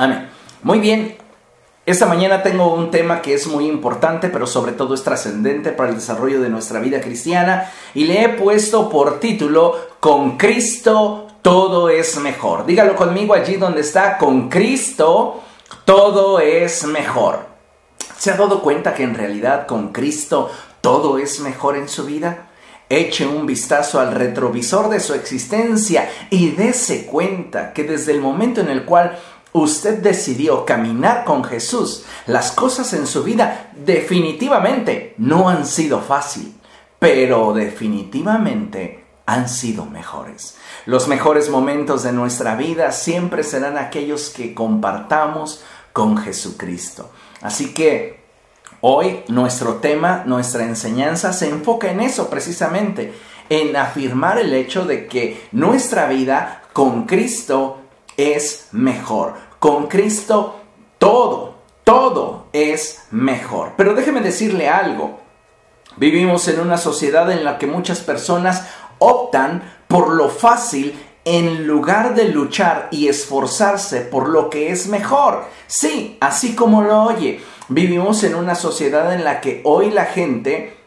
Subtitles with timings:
[0.00, 0.30] Amén.
[0.62, 1.14] Muy bien,
[1.84, 5.90] esta mañana tengo un tema que es muy importante, pero sobre todo es trascendente para
[5.90, 11.90] el desarrollo de nuestra vida cristiana y le he puesto por título Con Cristo todo
[11.90, 12.64] es mejor.
[12.64, 15.42] Dígalo conmigo allí donde está, con Cristo
[15.84, 17.40] todo es mejor.
[18.16, 22.46] ¿Se ha dado cuenta que en realidad con Cristo todo es mejor en su vida?
[22.88, 28.62] Eche un vistazo al retrovisor de su existencia y dése cuenta que desde el momento
[28.62, 29.18] en el cual
[29.52, 36.54] usted decidió caminar con Jesús, las cosas en su vida definitivamente no han sido fácil,
[36.98, 40.56] pero definitivamente han sido mejores.
[40.86, 47.10] Los mejores momentos de nuestra vida siempre serán aquellos que compartamos con Jesucristo.
[47.40, 48.20] Así que
[48.80, 53.12] hoy nuestro tema, nuestra enseñanza se enfoca en eso precisamente,
[53.48, 57.79] en afirmar el hecho de que nuestra vida con Cristo
[58.20, 59.34] es mejor.
[59.58, 60.56] Con Cristo
[60.98, 63.72] todo, todo es mejor.
[63.76, 65.18] Pero déjeme decirle algo.
[65.96, 72.14] Vivimos en una sociedad en la que muchas personas optan por lo fácil en lugar
[72.14, 75.44] de luchar y esforzarse por lo que es mejor.
[75.66, 77.40] Sí, así como lo oye.
[77.68, 80.79] Vivimos en una sociedad en la que hoy la gente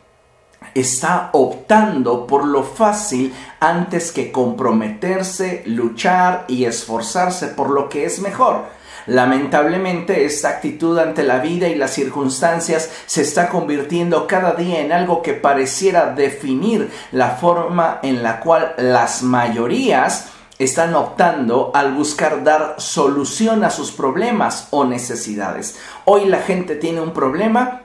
[0.75, 8.19] está optando por lo fácil antes que comprometerse, luchar y esforzarse por lo que es
[8.19, 8.65] mejor.
[9.05, 14.93] Lamentablemente esta actitud ante la vida y las circunstancias se está convirtiendo cada día en
[14.93, 22.43] algo que pareciera definir la forma en la cual las mayorías están optando al buscar
[22.43, 25.77] dar solución a sus problemas o necesidades.
[26.05, 27.83] Hoy la gente tiene un problema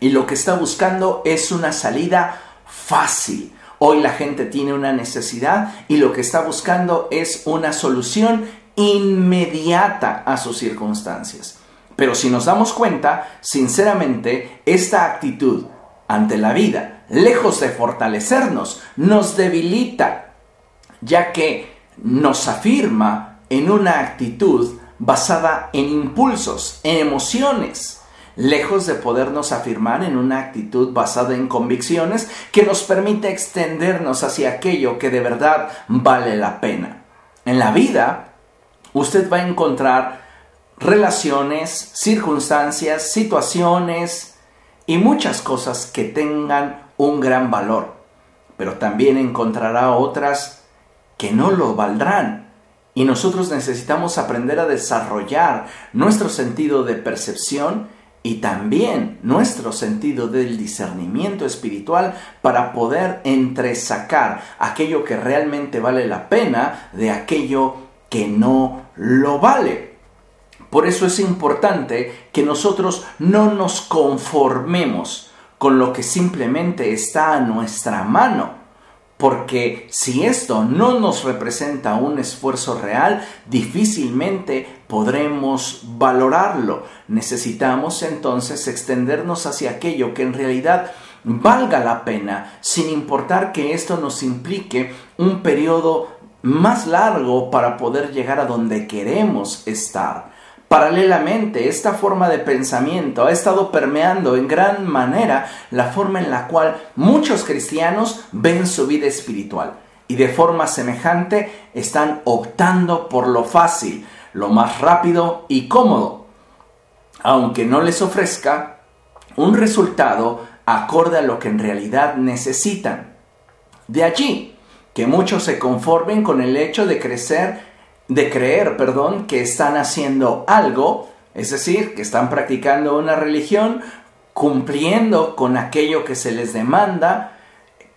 [0.00, 3.52] y lo que está buscando es una salida fácil.
[3.78, 10.22] Hoy la gente tiene una necesidad y lo que está buscando es una solución inmediata
[10.24, 11.58] a sus circunstancias.
[11.96, 15.66] Pero si nos damos cuenta, sinceramente, esta actitud
[16.06, 20.34] ante la vida, lejos de fortalecernos, nos debilita,
[21.00, 27.97] ya que nos afirma en una actitud basada en impulsos, en emociones
[28.38, 34.50] lejos de podernos afirmar en una actitud basada en convicciones que nos permite extendernos hacia
[34.50, 37.02] aquello que de verdad vale la pena.
[37.44, 38.28] En la vida,
[38.92, 40.22] usted va a encontrar
[40.78, 44.36] relaciones, circunstancias, situaciones
[44.86, 47.94] y muchas cosas que tengan un gran valor,
[48.56, 50.62] pero también encontrará otras
[51.16, 52.52] que no lo valdrán.
[52.94, 57.97] Y nosotros necesitamos aprender a desarrollar nuestro sentido de percepción
[58.28, 66.28] y también nuestro sentido del discernimiento espiritual para poder entresacar aquello que realmente vale la
[66.28, 67.76] pena de aquello
[68.10, 69.96] que no lo vale.
[70.68, 77.40] Por eso es importante que nosotros no nos conformemos con lo que simplemente está a
[77.40, 78.58] nuestra mano,
[79.16, 86.84] porque si esto no nos representa un esfuerzo real, difícilmente podremos valorarlo.
[87.06, 90.90] Necesitamos entonces extendernos hacia aquello que en realidad
[91.24, 96.08] valga la pena, sin importar que esto nos implique un periodo
[96.42, 100.30] más largo para poder llegar a donde queremos estar.
[100.68, 106.46] Paralelamente, esta forma de pensamiento ha estado permeando en gran manera la forma en la
[106.46, 109.72] cual muchos cristianos ven su vida espiritual
[110.08, 116.26] y de forma semejante están optando por lo fácil, lo más rápido y cómodo,
[117.22, 118.78] aunque no les ofrezca
[119.36, 123.14] un resultado acorde a lo que en realidad necesitan.
[123.86, 124.56] De allí
[124.94, 127.68] que muchos se conformen con el hecho de crecer
[128.08, 133.82] de creer, perdón, que están haciendo algo, es decir, que están practicando una religión,
[134.32, 137.36] cumpliendo con aquello que se les demanda,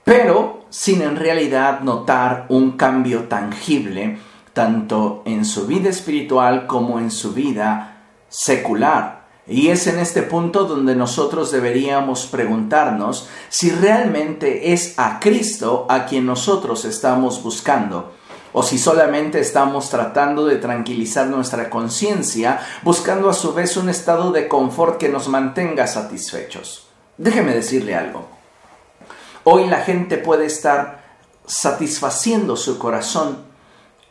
[0.03, 4.17] pero sin en realidad notar un cambio tangible,
[4.53, 9.21] tanto en su vida espiritual como en su vida secular.
[9.47, 16.05] Y es en este punto donde nosotros deberíamos preguntarnos si realmente es a Cristo a
[16.05, 18.13] quien nosotros estamos buscando
[18.53, 24.31] o si solamente estamos tratando de tranquilizar nuestra conciencia, buscando a su vez un estado
[24.31, 26.87] de confort que nos mantenga satisfechos.
[27.17, 28.27] Déjeme decirle algo.
[29.43, 31.01] Hoy la gente puede estar
[31.45, 33.50] satisfaciendo su corazón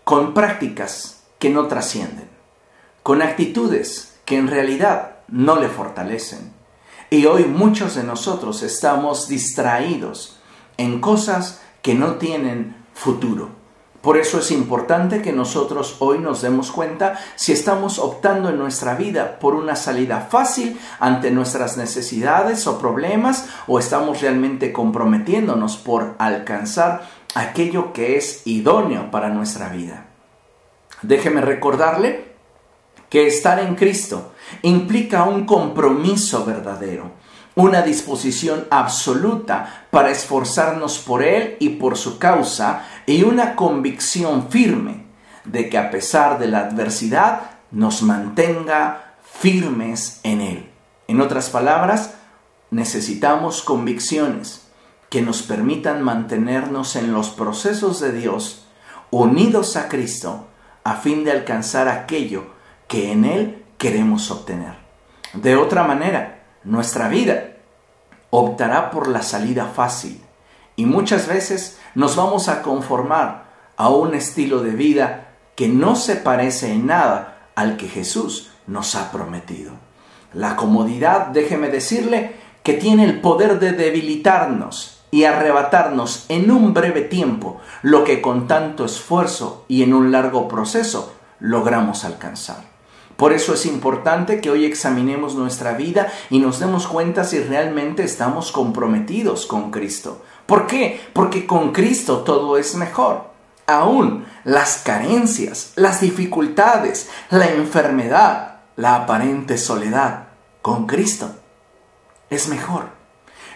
[0.05, 2.29] con prácticas que no trascienden,
[3.03, 6.53] con actitudes que en realidad no le fortalecen.
[7.11, 10.39] Y hoy muchos de nosotros estamos distraídos
[10.77, 13.51] en cosas que no tienen futuro
[14.03, 18.95] Por eso es importante que nosotros hoy nos demos cuenta si estamos optando en nuestra
[18.95, 26.15] vida por una salida fácil ante nuestras necesidades o problemas o estamos realmente comprometiéndonos por
[26.19, 30.07] alcanzar aquello que es idóneo para nuestra vida.
[31.03, 32.31] Déjeme recordarle
[33.09, 34.33] que estar en Cristo
[34.63, 37.13] implica un compromiso verdadero,
[37.55, 45.07] una disposición absoluta para esforzarnos por Él y por su causa y una convicción firme
[45.45, 47.41] de que a pesar de la adversidad
[47.71, 50.71] nos mantenga firmes en Él.
[51.09, 52.15] En otras palabras,
[52.71, 54.70] necesitamos convicciones
[55.11, 58.65] que nos permitan mantenernos en los procesos de Dios,
[59.11, 60.47] unidos a Cristo,
[60.85, 62.47] a fin de alcanzar aquello
[62.87, 64.75] que en Él queremos obtener.
[65.35, 67.57] De otra manera, nuestra vida
[68.31, 70.23] optará por la salida fácil
[70.77, 76.17] y muchas veces nos vamos a conformar a un estilo de vida que no se
[76.17, 79.73] parece en nada al que Jesús nos ha prometido.
[80.33, 87.03] La comodidad, déjeme decirle, que tiene el poder de debilitarnos y arrebatarnos en un breve
[87.03, 92.71] tiempo lo que con tanto esfuerzo y en un largo proceso logramos alcanzar.
[93.17, 98.03] Por eso es importante que hoy examinemos nuestra vida y nos demos cuenta si realmente
[98.03, 100.23] estamos comprometidos con Cristo.
[100.47, 101.01] ¿Por qué?
[101.13, 103.29] Porque con Cristo todo es mejor.
[103.67, 110.29] Aún las carencias, las dificultades, la enfermedad, la aparente soledad,
[110.63, 111.31] con Cristo
[112.31, 113.00] es mejor.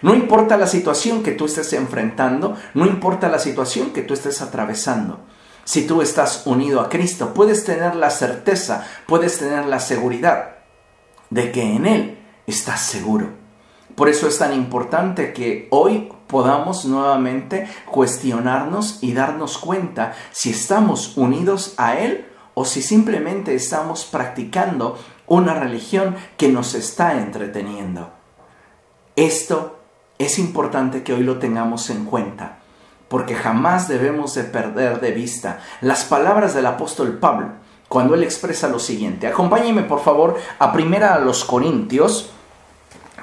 [0.02, 4.42] No importa la situación que tú estés enfrentando, no importa la situación que tú estés
[4.42, 5.20] atravesando.
[5.64, 10.56] Si tú estás unido a Cristo, puedes tener la certeza, puedes tener la seguridad
[11.30, 13.30] de que en Él estás seguro.
[13.94, 21.16] Por eso es tan importante que hoy podamos nuevamente cuestionarnos y darnos cuenta si estamos
[21.16, 28.12] unidos a Él o si simplemente estamos practicando una religión que nos está entreteniendo.
[29.16, 29.83] Esto
[30.24, 32.58] es importante que hoy lo tengamos en cuenta,
[33.08, 37.48] porque jamás debemos de perder de vista las palabras del apóstol Pablo
[37.88, 39.26] cuando él expresa lo siguiente.
[39.26, 42.30] Acompáñeme por favor a primera a los Corintios,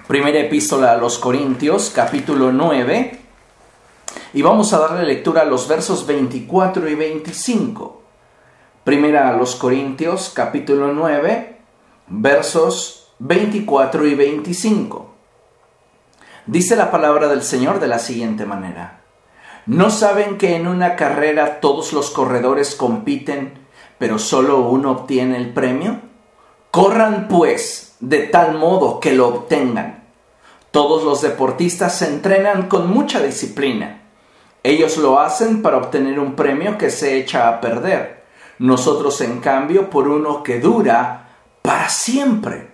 [0.08, 3.20] primera epístola a los Corintios, capítulo 9,
[4.34, 8.02] y vamos a darle lectura a los versos 24 y 25.
[8.84, 11.58] Primera a los Corintios, capítulo 9,
[12.08, 15.11] versos 24 y 25.
[16.48, 19.02] Dice la palabra del Señor de la siguiente manera.
[19.68, 23.54] ¿No saben que en una carrera todos los corredores compiten,
[24.00, 26.00] pero solo uno obtiene el premio?
[26.72, 30.04] Corran pues de tal modo que lo obtengan.
[30.72, 34.02] Todos los deportistas se entrenan con mucha disciplina.
[34.64, 38.24] Ellos lo hacen para obtener un premio que se echa a perder.
[38.58, 41.30] Nosotros, en cambio, por uno que dura
[41.62, 42.72] para siempre.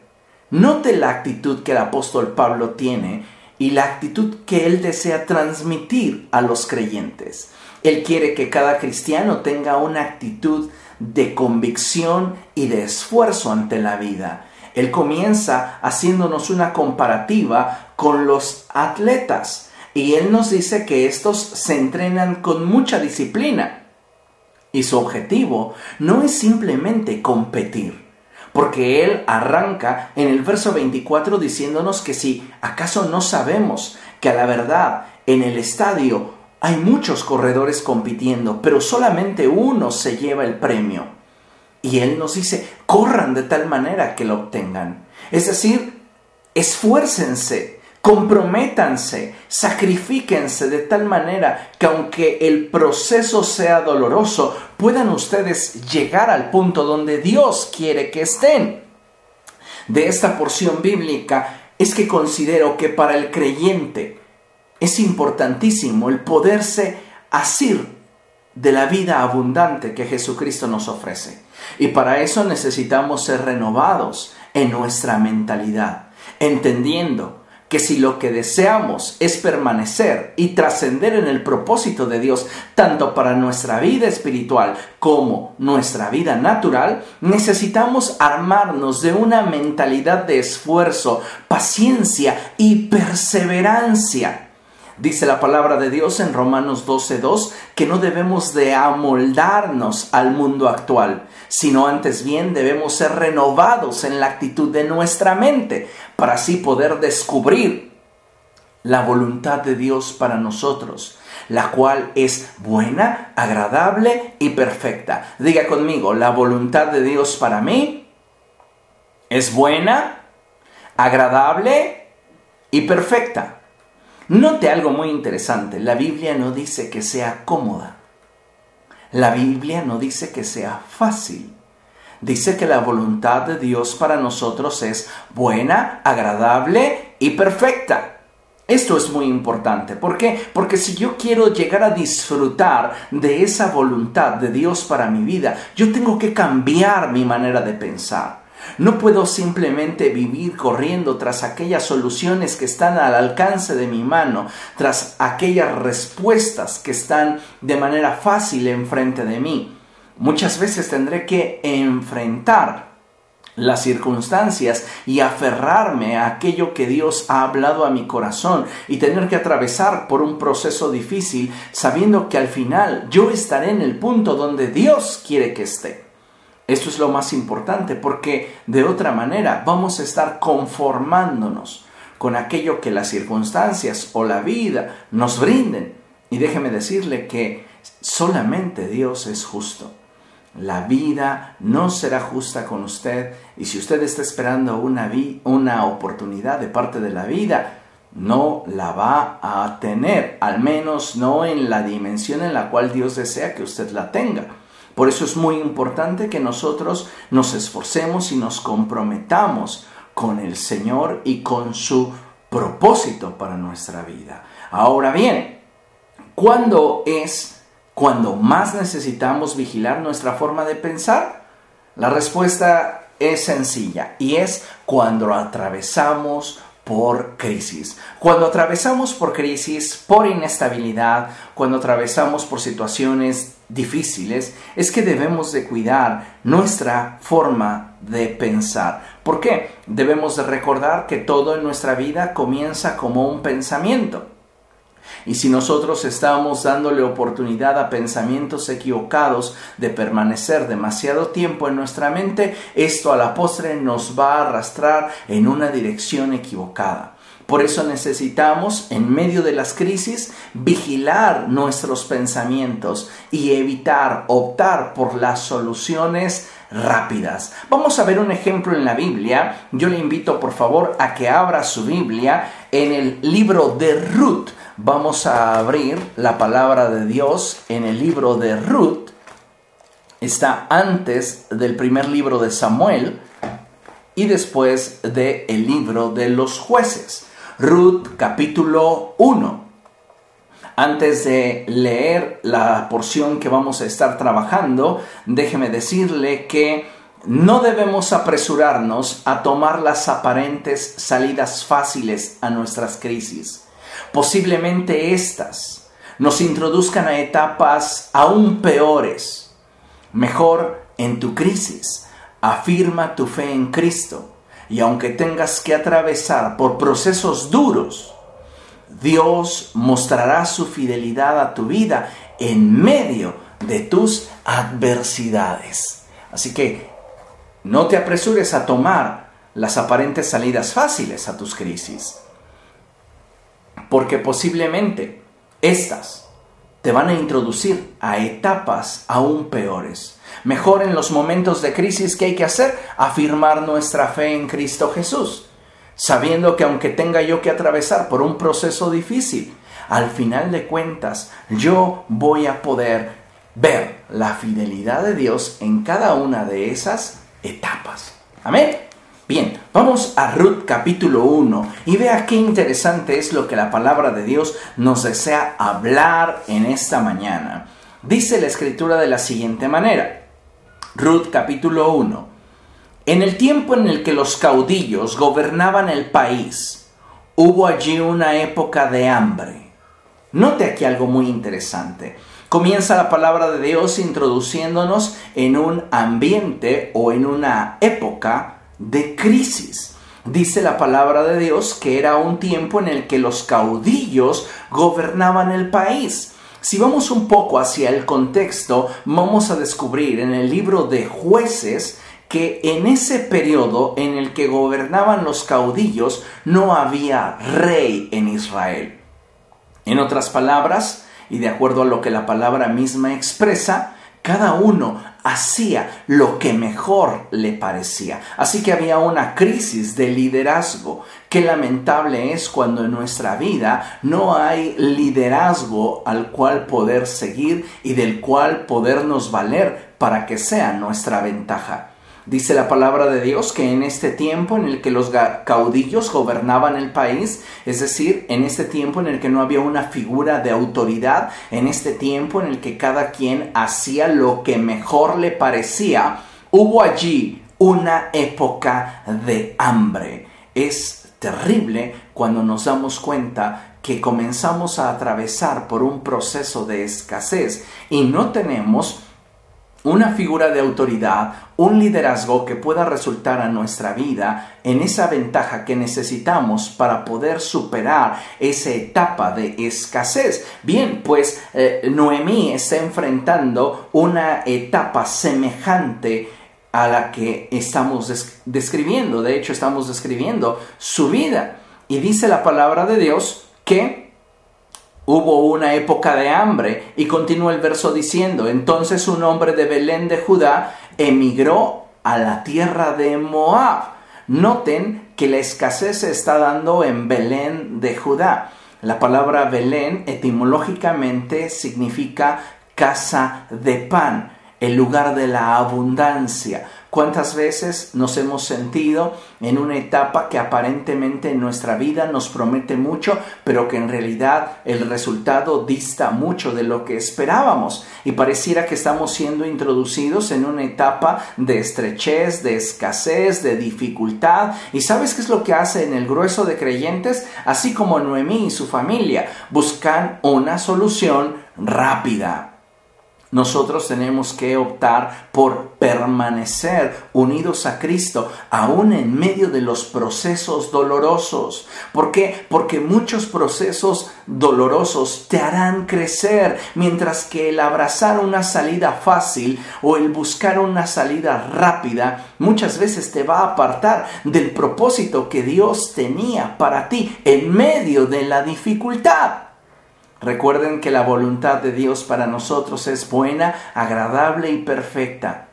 [0.52, 6.28] Note la actitud que el apóstol Pablo tiene y la actitud que Él desea transmitir
[6.32, 7.50] a los creyentes.
[7.84, 10.70] Él quiere que cada cristiano tenga una actitud
[11.00, 14.48] de convicción y de esfuerzo ante la vida.
[14.76, 21.78] Él comienza haciéndonos una comparativa con los atletas y él nos dice que estos se
[21.78, 23.88] entrenan con mucha disciplina
[24.72, 28.07] y su objetivo no es simplemente competir
[28.58, 34.34] porque Él arranca en el verso 24 diciéndonos que si acaso no sabemos que a
[34.34, 40.56] la verdad en el estadio hay muchos corredores compitiendo, pero solamente uno se lleva el
[40.56, 41.06] premio.
[41.84, 45.06] Y Él nos dice, corran de tal manera que lo obtengan.
[45.30, 46.02] Es decir,
[46.56, 47.77] esfuércense
[48.08, 56.50] Comprométanse, sacrifíquense de tal manera que aunque el proceso sea doloroso, puedan ustedes llegar al
[56.50, 58.82] punto donde Dios quiere que estén.
[59.90, 64.22] De esta porción bíblica es que considero que para el creyente
[64.80, 66.98] es importantísimo el poderse
[67.30, 67.90] asir
[68.56, 71.42] de la vida abundante que Jesucristo nos ofrece.
[71.78, 76.08] Y para eso necesitamos ser renovados en nuestra mentalidad,
[76.40, 77.37] entendiendo
[77.70, 83.14] que si lo que deseamos es permanecer y trascender en el propósito de Dios, tanto
[83.14, 91.22] para nuestra vida espiritual como nuestra vida natural, necesitamos armarnos de una mentalidad de esfuerzo,
[91.48, 94.48] paciencia y perseverancia.
[95.00, 100.68] Dice la palabra de Dios en Romanos 12.2 que no debemos de amoldarnos al mundo
[100.68, 106.58] actual, sino antes bien debemos ser renovados en la actitud de nuestra mente para así
[106.58, 107.94] poder descubrir
[108.84, 115.36] la voluntad de Dios para nosotros, la cual es buena, agradable y perfecta.
[115.40, 118.10] Diga conmigo, la voluntad de Dios para mí
[119.30, 120.24] es buena,
[120.96, 122.08] agradable
[122.72, 123.62] y perfecta.
[124.28, 127.98] Note algo muy interesante, la Biblia no dice que sea cómoda.
[129.12, 131.57] La Biblia no dice que sea fácil.
[132.22, 138.18] Dice que la voluntad de Dios para nosotros es buena, agradable y perfecta.
[138.68, 139.96] Esto es muy importante.
[139.96, 140.50] ¿Por qué?
[140.52, 145.58] Porque si yo quiero llegar a disfrutar de esa voluntad de Dios para mi vida,
[145.76, 148.48] yo tengo que cambiar mi manera de pensar.
[148.78, 154.48] No puedo simplemente vivir corriendo tras aquellas soluciones que están al alcance de mi mano,
[154.76, 159.77] tras aquellas respuestas que están de manera fácil enfrente de mí.
[160.20, 162.88] Muchas veces tendré que enfrentar
[163.56, 169.28] las circunstancias y aferrarme a aquello que Dios ha hablado a mi corazón y tener
[169.28, 174.36] que atravesar por un proceso difícil sabiendo que al final yo estaré en el punto
[174.36, 176.06] donde Dios quiere que esté.
[176.68, 181.86] Esto es lo más importante porque de otra manera vamos a estar conformándonos
[182.18, 185.96] con aquello que las circunstancias o la vida nos brinden.
[186.30, 187.66] Y déjeme decirle que
[188.02, 189.94] solamente Dios es justo.
[190.58, 195.12] La vida no será justa con usted y si usted está esperando una,
[195.44, 197.80] una oportunidad de parte de la vida,
[198.14, 203.16] no la va a tener, al menos no en la dimensión en la cual Dios
[203.16, 204.48] desea que usted la tenga.
[204.96, 209.86] Por eso es muy importante que nosotros nos esforcemos y nos comprometamos
[210.16, 212.12] con el Señor y con su
[212.50, 214.44] propósito para nuestra vida.
[214.72, 215.60] Ahora bien,
[216.34, 217.57] ¿cuándo es
[217.98, 221.48] cuando más necesitamos vigilar nuestra forma de pensar?
[221.96, 227.98] La respuesta es sencilla y es cuando atravesamos por crisis.
[228.20, 235.68] Cuando atravesamos por crisis, por inestabilidad, cuando atravesamos por situaciones difíciles, es que debemos de
[235.68, 239.02] cuidar nuestra forma de pensar.
[239.24, 239.72] ¿Por qué?
[239.88, 244.37] Debemos de recordar que todo en nuestra vida comienza como un pensamiento.
[245.26, 252.10] Y si nosotros estamos dándole oportunidad a pensamientos equivocados de permanecer demasiado tiempo en nuestra
[252.10, 257.18] mente, esto a la postre nos va a arrastrar en una dirección equivocada.
[257.48, 265.16] Por eso necesitamos, en medio de las crisis, vigilar nuestros pensamientos y evitar optar por
[265.16, 267.54] las soluciones rápidas.
[267.70, 269.68] Vamos a ver un ejemplo en la Biblia.
[269.72, 274.50] Yo le invito por favor a que abra su Biblia en el libro de Ruth.
[274.80, 279.10] Vamos a abrir la palabra de Dios en el libro de Ruth.
[280.22, 283.20] Está antes del primer libro de Samuel
[284.14, 287.26] y después del el libro de los jueces.
[287.58, 289.66] Ruth capítulo 1.
[290.76, 296.88] Antes de leer la porción que vamos a estar trabajando, déjeme decirle que
[297.26, 303.64] no debemos apresurarnos a tomar las aparentes salidas fáciles a nuestras crisis.
[304.18, 309.52] Posiblemente éstas nos introduzcan a etapas aún peores.
[310.12, 312.08] Mejor en tu crisis,
[312.42, 314.34] afirma tu fe en Cristo
[314.70, 318.12] y aunque tengas que atravesar por procesos duros,
[318.90, 323.36] Dios mostrará su fidelidad a tu vida en medio
[323.68, 326.06] de tus adversidades.
[326.32, 326.90] Así que
[327.64, 332.16] no te apresures a tomar las aparentes salidas fáciles a tus crisis
[333.90, 335.22] porque posiblemente
[335.62, 336.28] estas
[336.82, 340.20] te van a introducir a etapas aún peores.
[340.44, 344.92] Mejor en los momentos de crisis que hay que hacer, afirmar nuestra fe en Cristo
[344.94, 345.48] Jesús,
[345.96, 349.54] sabiendo que aunque tenga yo que atravesar por un proceso difícil,
[349.90, 353.12] al final de cuentas yo voy a poder
[353.56, 358.14] ver la fidelidad de Dios en cada una de esas etapas.
[358.44, 358.87] Amén.
[359.28, 364.12] Bien, vamos a Ruth capítulo 1 y vea qué interesante es lo que la palabra
[364.12, 367.68] de Dios nos desea hablar en esta mañana.
[368.04, 370.28] Dice la escritura de la siguiente manera.
[370.96, 372.26] Ruth capítulo 1.
[373.06, 376.88] En el tiempo en el que los caudillos gobernaban el país,
[377.36, 379.74] hubo allí una época de hambre.
[380.32, 382.16] Note aquí algo muy interesante.
[382.48, 389.96] Comienza la palabra de Dios introduciéndonos en un ambiente o en una época de crisis.
[390.26, 395.52] Dice la palabra de Dios que era un tiempo en el que los caudillos gobernaban
[395.52, 396.34] el país.
[396.60, 402.00] Si vamos un poco hacia el contexto, vamos a descubrir en el libro de jueces
[402.28, 409.00] que en ese periodo en el que gobernaban los caudillos no había rey en Israel.
[409.86, 415.04] En otras palabras, Y de acuerdo a lo que la palabra misma expresa, cada uno
[415.28, 418.22] hacía lo que mejor le parecía.
[418.38, 421.04] Así que había una crisis de liderazgo.
[421.28, 427.94] Qué lamentable es cuando en nuestra vida no hay liderazgo al cual poder seguir y
[427.94, 431.97] del cual podernos valer para que sea nuestra ventaja.
[432.28, 435.14] Dice la palabra de Dios que en este tiempo en el que los
[435.46, 439.84] caudillos gobernaban el país, es decir, en este tiempo en el que no había una
[439.84, 445.18] figura de autoridad, en este tiempo en el que cada quien hacía lo que mejor
[445.20, 446.20] le parecía,
[446.52, 450.28] hubo allí una época de hambre.
[450.54, 457.64] Es terrible cuando nos damos cuenta que comenzamos a atravesar por un proceso de escasez
[457.90, 459.07] y no tenemos
[459.84, 465.66] una figura de autoridad, un liderazgo que pueda resultar a nuestra vida en esa ventaja
[465.66, 470.46] que necesitamos para poder superar esa etapa de escasez.
[470.64, 476.30] Bien, pues eh, Noemí está enfrentando una etapa semejante
[476.72, 479.22] a la que estamos describiendo.
[479.22, 481.60] De hecho, estamos describiendo su vida.
[481.88, 484.07] Y dice la palabra de Dios que
[485.10, 490.10] Hubo una época de hambre y continúa el verso diciendo, entonces un hombre de Belén
[490.10, 493.84] de Judá emigró a la tierra de Moab.
[494.28, 498.52] Noten que la escasez se está dando en Belén de Judá.
[498.82, 502.42] La palabra Belén etimológicamente significa
[502.76, 506.68] casa de pan, el lugar de la abundancia.
[506.90, 512.78] ¿Cuántas veces nos hemos sentido en una etapa que aparentemente en nuestra vida nos promete
[512.78, 517.86] mucho, pero que en realidad el resultado dista mucho de lo que esperábamos?
[518.06, 524.54] Y pareciera que estamos siendo introducidos en una etapa de estrechez, de escasez, de dificultad.
[524.72, 527.28] ¿Y sabes qué es lo que hace en el grueso de creyentes?
[527.44, 532.57] Así como Noemí y su familia buscan una solución rápida
[533.32, 540.72] nosotros tenemos que optar por permanecer unidos a Cristo, aún en medio de los procesos
[540.72, 541.68] dolorosos.
[541.92, 542.46] ¿Por qué?
[542.50, 549.98] Porque muchos procesos dolorosos te harán crecer, mientras que el abrazar una salida fácil o
[549.98, 555.94] el buscar una salida rápida muchas veces te va a apartar del propósito que Dios
[555.94, 559.47] tenía para ti en medio de la dificultad.
[560.22, 565.50] Recuerden que la voluntad de Dios para nosotros es buena, agradable y perfecta,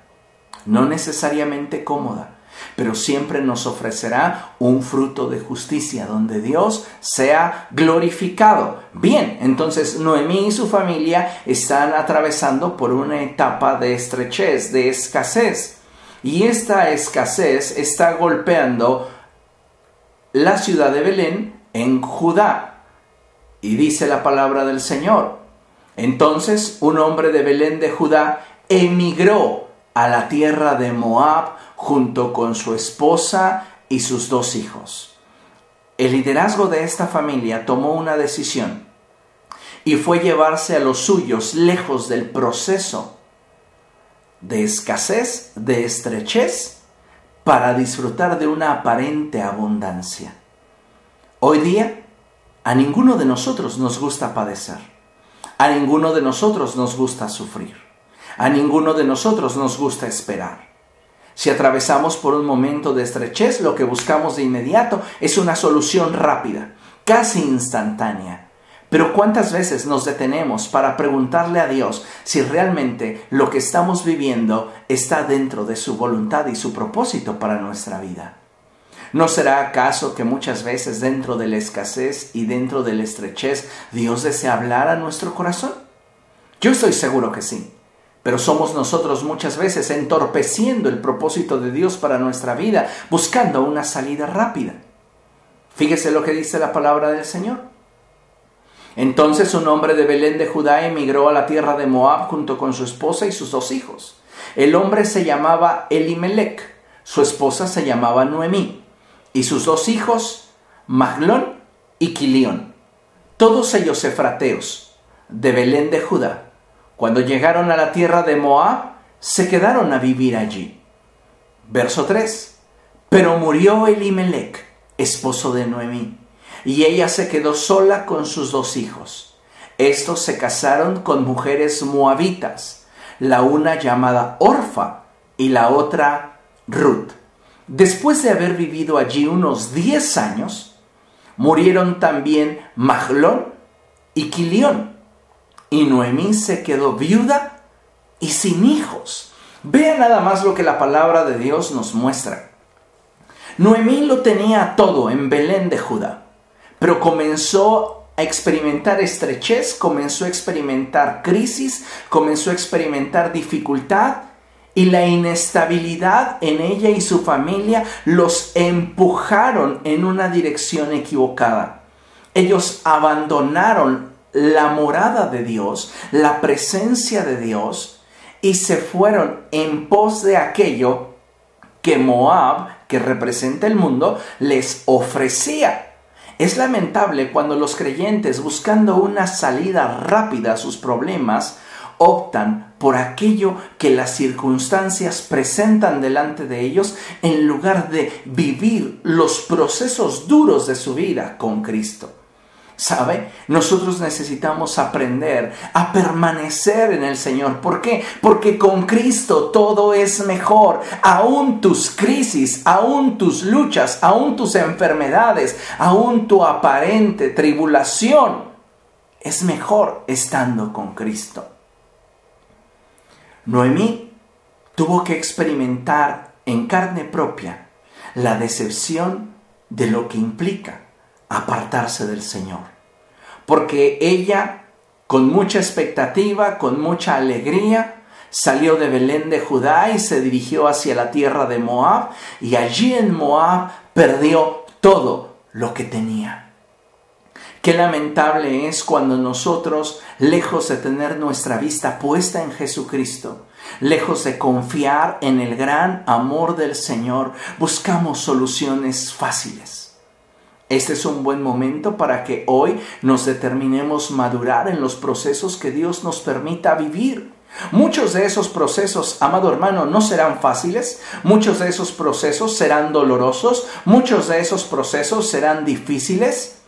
[0.64, 2.36] no necesariamente cómoda,
[2.74, 8.80] pero siempre nos ofrecerá un fruto de justicia donde Dios sea glorificado.
[8.94, 15.78] Bien, entonces Noemí y su familia están atravesando por una etapa de estrechez, de escasez,
[16.22, 19.10] y esta escasez está golpeando
[20.32, 22.73] la ciudad de Belén en Judá.
[23.64, 25.38] Y dice la palabra del Señor.
[25.96, 32.54] Entonces un hombre de Belén de Judá emigró a la tierra de Moab junto con
[32.54, 35.16] su esposa y sus dos hijos.
[35.96, 38.84] El liderazgo de esta familia tomó una decisión
[39.82, 43.16] y fue llevarse a los suyos lejos del proceso
[44.42, 46.82] de escasez, de estrechez,
[47.44, 50.34] para disfrutar de una aparente abundancia.
[51.40, 52.03] Hoy día
[52.64, 54.78] a ninguno de nosotros nos gusta padecer.
[55.58, 57.76] A ninguno de nosotros nos gusta sufrir.
[58.38, 60.72] A ninguno de nosotros nos gusta esperar.
[61.34, 66.14] Si atravesamos por un momento de estrechez, lo que buscamos de inmediato es una solución
[66.14, 66.74] rápida,
[67.04, 68.48] casi instantánea.
[68.88, 74.72] Pero ¿cuántas veces nos detenemos para preguntarle a Dios si realmente lo que estamos viviendo
[74.88, 78.43] está dentro de su voluntad y su propósito para nuestra vida?
[79.14, 83.70] ¿No será acaso que muchas veces dentro de la escasez y dentro de la estrechez
[83.92, 85.72] Dios desea hablar a nuestro corazón?
[86.60, 87.72] Yo estoy seguro que sí.
[88.24, 93.84] Pero somos nosotros muchas veces entorpeciendo el propósito de Dios para nuestra vida, buscando una
[93.84, 94.72] salida rápida.
[95.76, 97.60] Fíjese lo que dice la palabra del Señor.
[98.96, 102.74] Entonces un hombre de Belén de Judá emigró a la tierra de Moab junto con
[102.74, 104.16] su esposa y sus dos hijos.
[104.56, 106.60] El hombre se llamaba Elimelech,
[107.04, 108.83] su esposa se llamaba Noemí
[109.34, 110.48] y sus dos hijos,
[110.86, 111.60] Maglón
[111.98, 112.72] y Quilión,
[113.36, 114.96] todos ellos efrateos,
[115.28, 116.52] de Belén de Judá.
[116.96, 120.80] Cuando llegaron a la tierra de Moab, se quedaron a vivir allí.
[121.68, 122.58] Verso 3.
[123.08, 124.64] Pero murió Elimelech,
[124.98, 126.16] esposo de Noemí,
[126.64, 129.36] y ella se quedó sola con sus dos hijos.
[129.78, 132.86] Estos se casaron con mujeres moabitas,
[133.18, 135.04] la una llamada Orfa
[135.36, 137.23] y la otra Ruth.
[137.66, 140.76] Después de haber vivido allí unos 10 años,
[141.36, 143.54] murieron también Maglón
[144.14, 144.96] y Quilión,
[145.70, 147.62] y Noemí se quedó viuda
[148.20, 149.32] y sin hijos.
[149.62, 152.50] Vean nada más lo que la palabra de Dios nos muestra.
[153.56, 156.26] Noemí lo tenía todo en Belén de Judá,
[156.78, 164.33] pero comenzó a experimentar estrechez, comenzó a experimentar crisis, comenzó a experimentar dificultad
[164.74, 171.82] y la inestabilidad en ella y su familia los empujaron en una dirección equivocada.
[172.34, 178.00] Ellos abandonaron la morada de Dios, la presencia de Dios,
[178.42, 181.14] y se fueron en pos de aquello
[181.80, 185.92] que Moab, que representa el mundo, les ofrecía.
[186.38, 191.58] Es lamentable cuando los creyentes, buscando una salida rápida a sus problemas,
[191.98, 199.40] optan por aquello que las circunstancias presentan delante de ellos en lugar de vivir los
[199.40, 202.12] procesos duros de su vida con Cristo.
[202.76, 203.30] ¿Sabe?
[203.46, 207.60] Nosotros necesitamos aprender a permanecer en el Señor.
[207.60, 208.04] ¿Por qué?
[208.20, 210.80] Porque con Cristo todo es mejor.
[211.02, 218.52] Aún tus crisis, aún tus luchas, aún tus enfermedades, aún tu aparente tribulación,
[219.20, 221.53] es mejor estando con Cristo.
[223.46, 224.12] Noemí
[224.74, 227.68] tuvo que experimentar en carne propia
[228.14, 229.34] la decepción
[229.70, 230.82] de lo que implica
[231.28, 232.60] apartarse del Señor.
[233.46, 234.64] Porque ella,
[235.06, 240.94] con mucha expectativa, con mucha alegría, salió de Belén de Judá y se dirigió hacia
[240.94, 246.43] la tierra de Moab, y allí en Moab perdió todo lo que tenía.
[247.64, 253.46] Qué lamentable es cuando nosotros, lejos de tener nuestra vista puesta en Jesucristo,
[253.80, 259.94] lejos de confiar en el gran amor del Señor, buscamos soluciones fáciles.
[260.68, 265.70] Este es un buen momento para que hoy nos determinemos madurar en los procesos que
[265.70, 267.32] Dios nos permita vivir.
[267.72, 273.66] Muchos de esos procesos, amado hermano, no serán fáciles, muchos de esos procesos serán dolorosos,
[273.86, 276.58] muchos de esos procesos serán difíciles,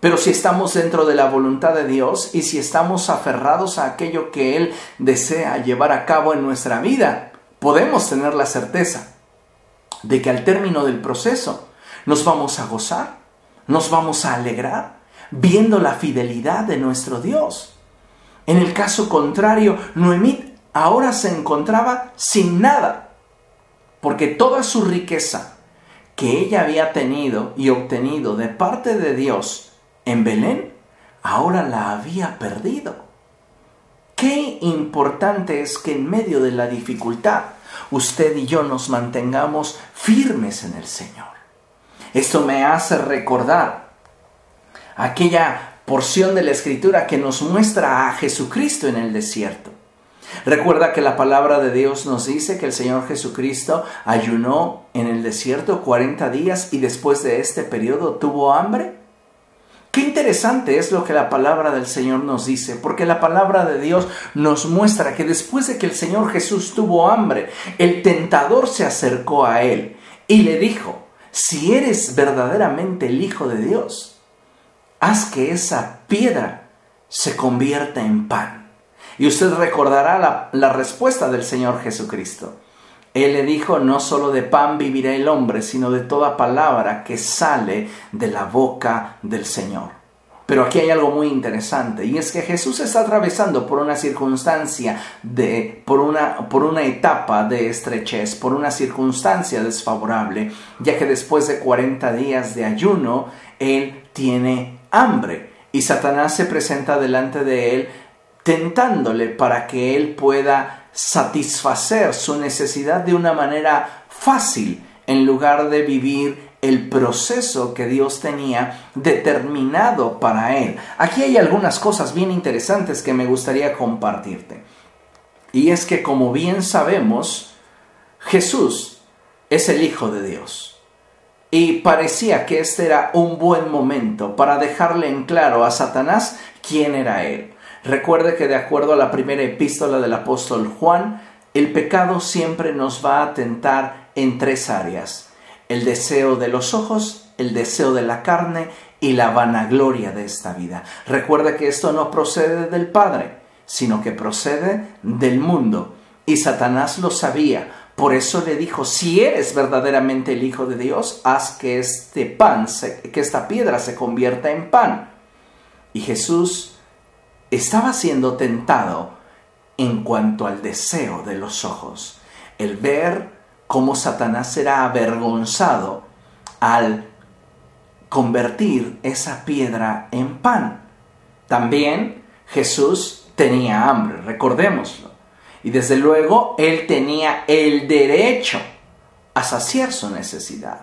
[0.00, 4.30] pero si estamos dentro de la voluntad de Dios y si estamos aferrados a aquello
[4.30, 9.14] que Él desea llevar a cabo en nuestra vida, podemos tener la certeza
[10.04, 11.68] de que al término del proceso
[12.06, 13.18] nos vamos a gozar,
[13.66, 14.98] nos vamos a alegrar,
[15.30, 17.74] viendo la fidelidad de nuestro Dios.
[18.46, 23.10] En el caso contrario, Noemí ahora se encontraba sin nada,
[24.00, 25.56] porque toda su riqueza
[26.14, 29.67] que ella había tenido y obtenido de parte de Dios
[30.08, 30.72] en Belén,
[31.22, 32.96] ahora la había perdido.
[34.16, 37.42] Qué importante es que en medio de la dificultad
[37.90, 41.28] usted y yo nos mantengamos firmes en el Señor.
[42.14, 43.90] Esto me hace recordar
[44.96, 49.70] aquella porción de la escritura que nos muestra a Jesucristo en el desierto.
[50.44, 55.22] Recuerda que la palabra de Dios nos dice que el Señor Jesucristo ayunó en el
[55.22, 58.97] desierto 40 días y después de este periodo tuvo hambre.
[59.98, 63.80] Qué interesante es lo que la palabra del Señor nos dice, porque la palabra de
[63.80, 68.84] Dios nos muestra que después de que el Señor Jesús tuvo hambre, el tentador se
[68.84, 69.96] acercó a él
[70.28, 74.20] y le dijo, si eres verdaderamente el Hijo de Dios,
[75.00, 76.68] haz que esa piedra
[77.08, 78.70] se convierta en pan.
[79.18, 82.54] Y usted recordará la, la respuesta del Señor Jesucristo.
[83.24, 87.16] Él le dijo, no solo de pan vivirá el hombre, sino de toda palabra que
[87.16, 89.98] sale de la boca del Señor.
[90.48, 94.98] Pero aquí hay algo muy interesante y es que Jesús está atravesando por una circunstancia
[95.22, 101.48] de por una por una etapa de estrechez, por una circunstancia desfavorable, ya que después
[101.48, 103.26] de 40 días de ayuno
[103.58, 107.88] él tiene hambre y Satanás se presenta delante de él
[108.42, 115.82] tentándole para que él pueda satisfacer su necesidad de una manera fácil en lugar de
[115.82, 120.76] vivir el proceso que Dios tenía determinado para él.
[120.98, 124.64] Aquí hay algunas cosas bien interesantes que me gustaría compartirte.
[125.52, 127.54] Y es que como bien sabemos,
[128.18, 129.00] Jesús
[129.50, 130.80] es el Hijo de Dios.
[131.52, 136.96] Y parecía que este era un buen momento para dejarle en claro a Satanás quién
[136.96, 137.54] era él.
[137.84, 141.22] Recuerde que de acuerdo a la primera epístola del apóstol Juan,
[141.54, 145.30] el pecado siempre nos va a tentar en tres áreas.
[145.68, 148.68] El deseo de los ojos, el deseo de la carne
[149.00, 150.82] y la vanagloria de esta vida.
[151.06, 155.94] Recuerde que esto no procede del Padre, sino que procede del mundo.
[156.26, 157.72] Y Satanás lo sabía.
[157.94, 162.66] Por eso le dijo, si eres verdaderamente el Hijo de Dios, haz que este pan,
[163.12, 165.10] que esta piedra se convierta en pan.
[165.92, 166.77] Y Jesús
[167.50, 169.10] estaba siendo tentado
[169.76, 172.18] en cuanto al deseo de los ojos,
[172.58, 173.30] el ver
[173.66, 176.02] cómo Satanás será avergonzado
[176.60, 177.06] al
[178.08, 180.82] convertir esa piedra en pan.
[181.46, 185.10] También Jesús tenía hambre, recordémoslo.
[185.62, 188.60] Y desde luego él tenía el derecho
[189.34, 190.80] a saciar su necesidad.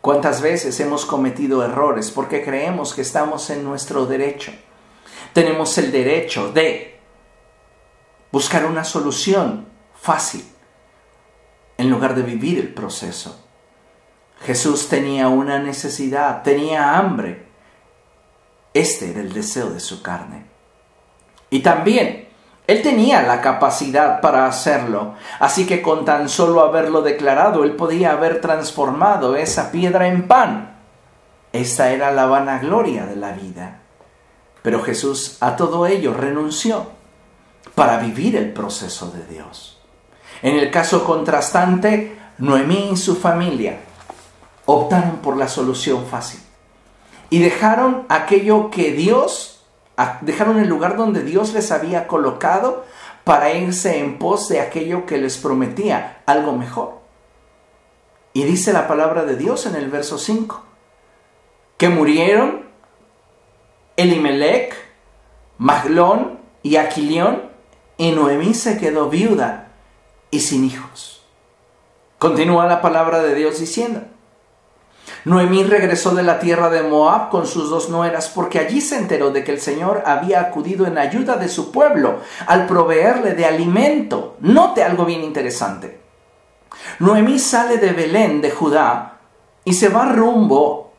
[0.00, 4.52] ¿Cuántas veces hemos cometido errores porque creemos que estamos en nuestro derecho?
[5.32, 6.98] Tenemos el derecho de
[8.32, 10.44] buscar una solución fácil
[11.78, 13.46] en lugar de vivir el proceso.
[14.42, 17.46] Jesús tenía una necesidad, tenía hambre.
[18.72, 20.46] Este era el deseo de su carne.
[21.50, 22.28] Y también
[22.66, 28.12] él tenía la capacidad para hacerlo, así que con tan solo haberlo declarado, él podía
[28.12, 30.78] haber transformado esa piedra en pan.
[31.52, 33.79] Esta era la vanagloria de la vida.
[34.62, 36.86] Pero Jesús a todo ello renunció
[37.74, 39.78] para vivir el proceso de Dios.
[40.42, 43.80] En el caso contrastante, Noemí y su familia
[44.66, 46.40] optaron por la solución fácil
[47.28, 49.64] y dejaron aquello que Dios,
[50.22, 52.84] dejaron el lugar donde Dios les había colocado
[53.24, 57.00] para irse en pos de aquello que les prometía, algo mejor.
[58.32, 60.62] Y dice la palabra de Dios en el verso 5,
[61.76, 62.59] que murieron
[64.00, 64.74] Elimelech,
[65.58, 67.42] Maglón y Aquilión,
[67.96, 69.68] y Noemí se quedó viuda
[70.30, 71.22] y sin hijos.
[72.18, 74.02] Continúa la palabra de Dios diciendo,
[75.24, 79.30] Noemí regresó de la tierra de Moab con sus dos nueras porque allí se enteró
[79.30, 84.36] de que el Señor había acudido en ayuda de su pueblo al proveerle de alimento.
[84.40, 86.00] Note algo bien interesante.
[87.00, 89.18] Noemí sale de Belén de Judá
[89.64, 90.92] y se va rumbo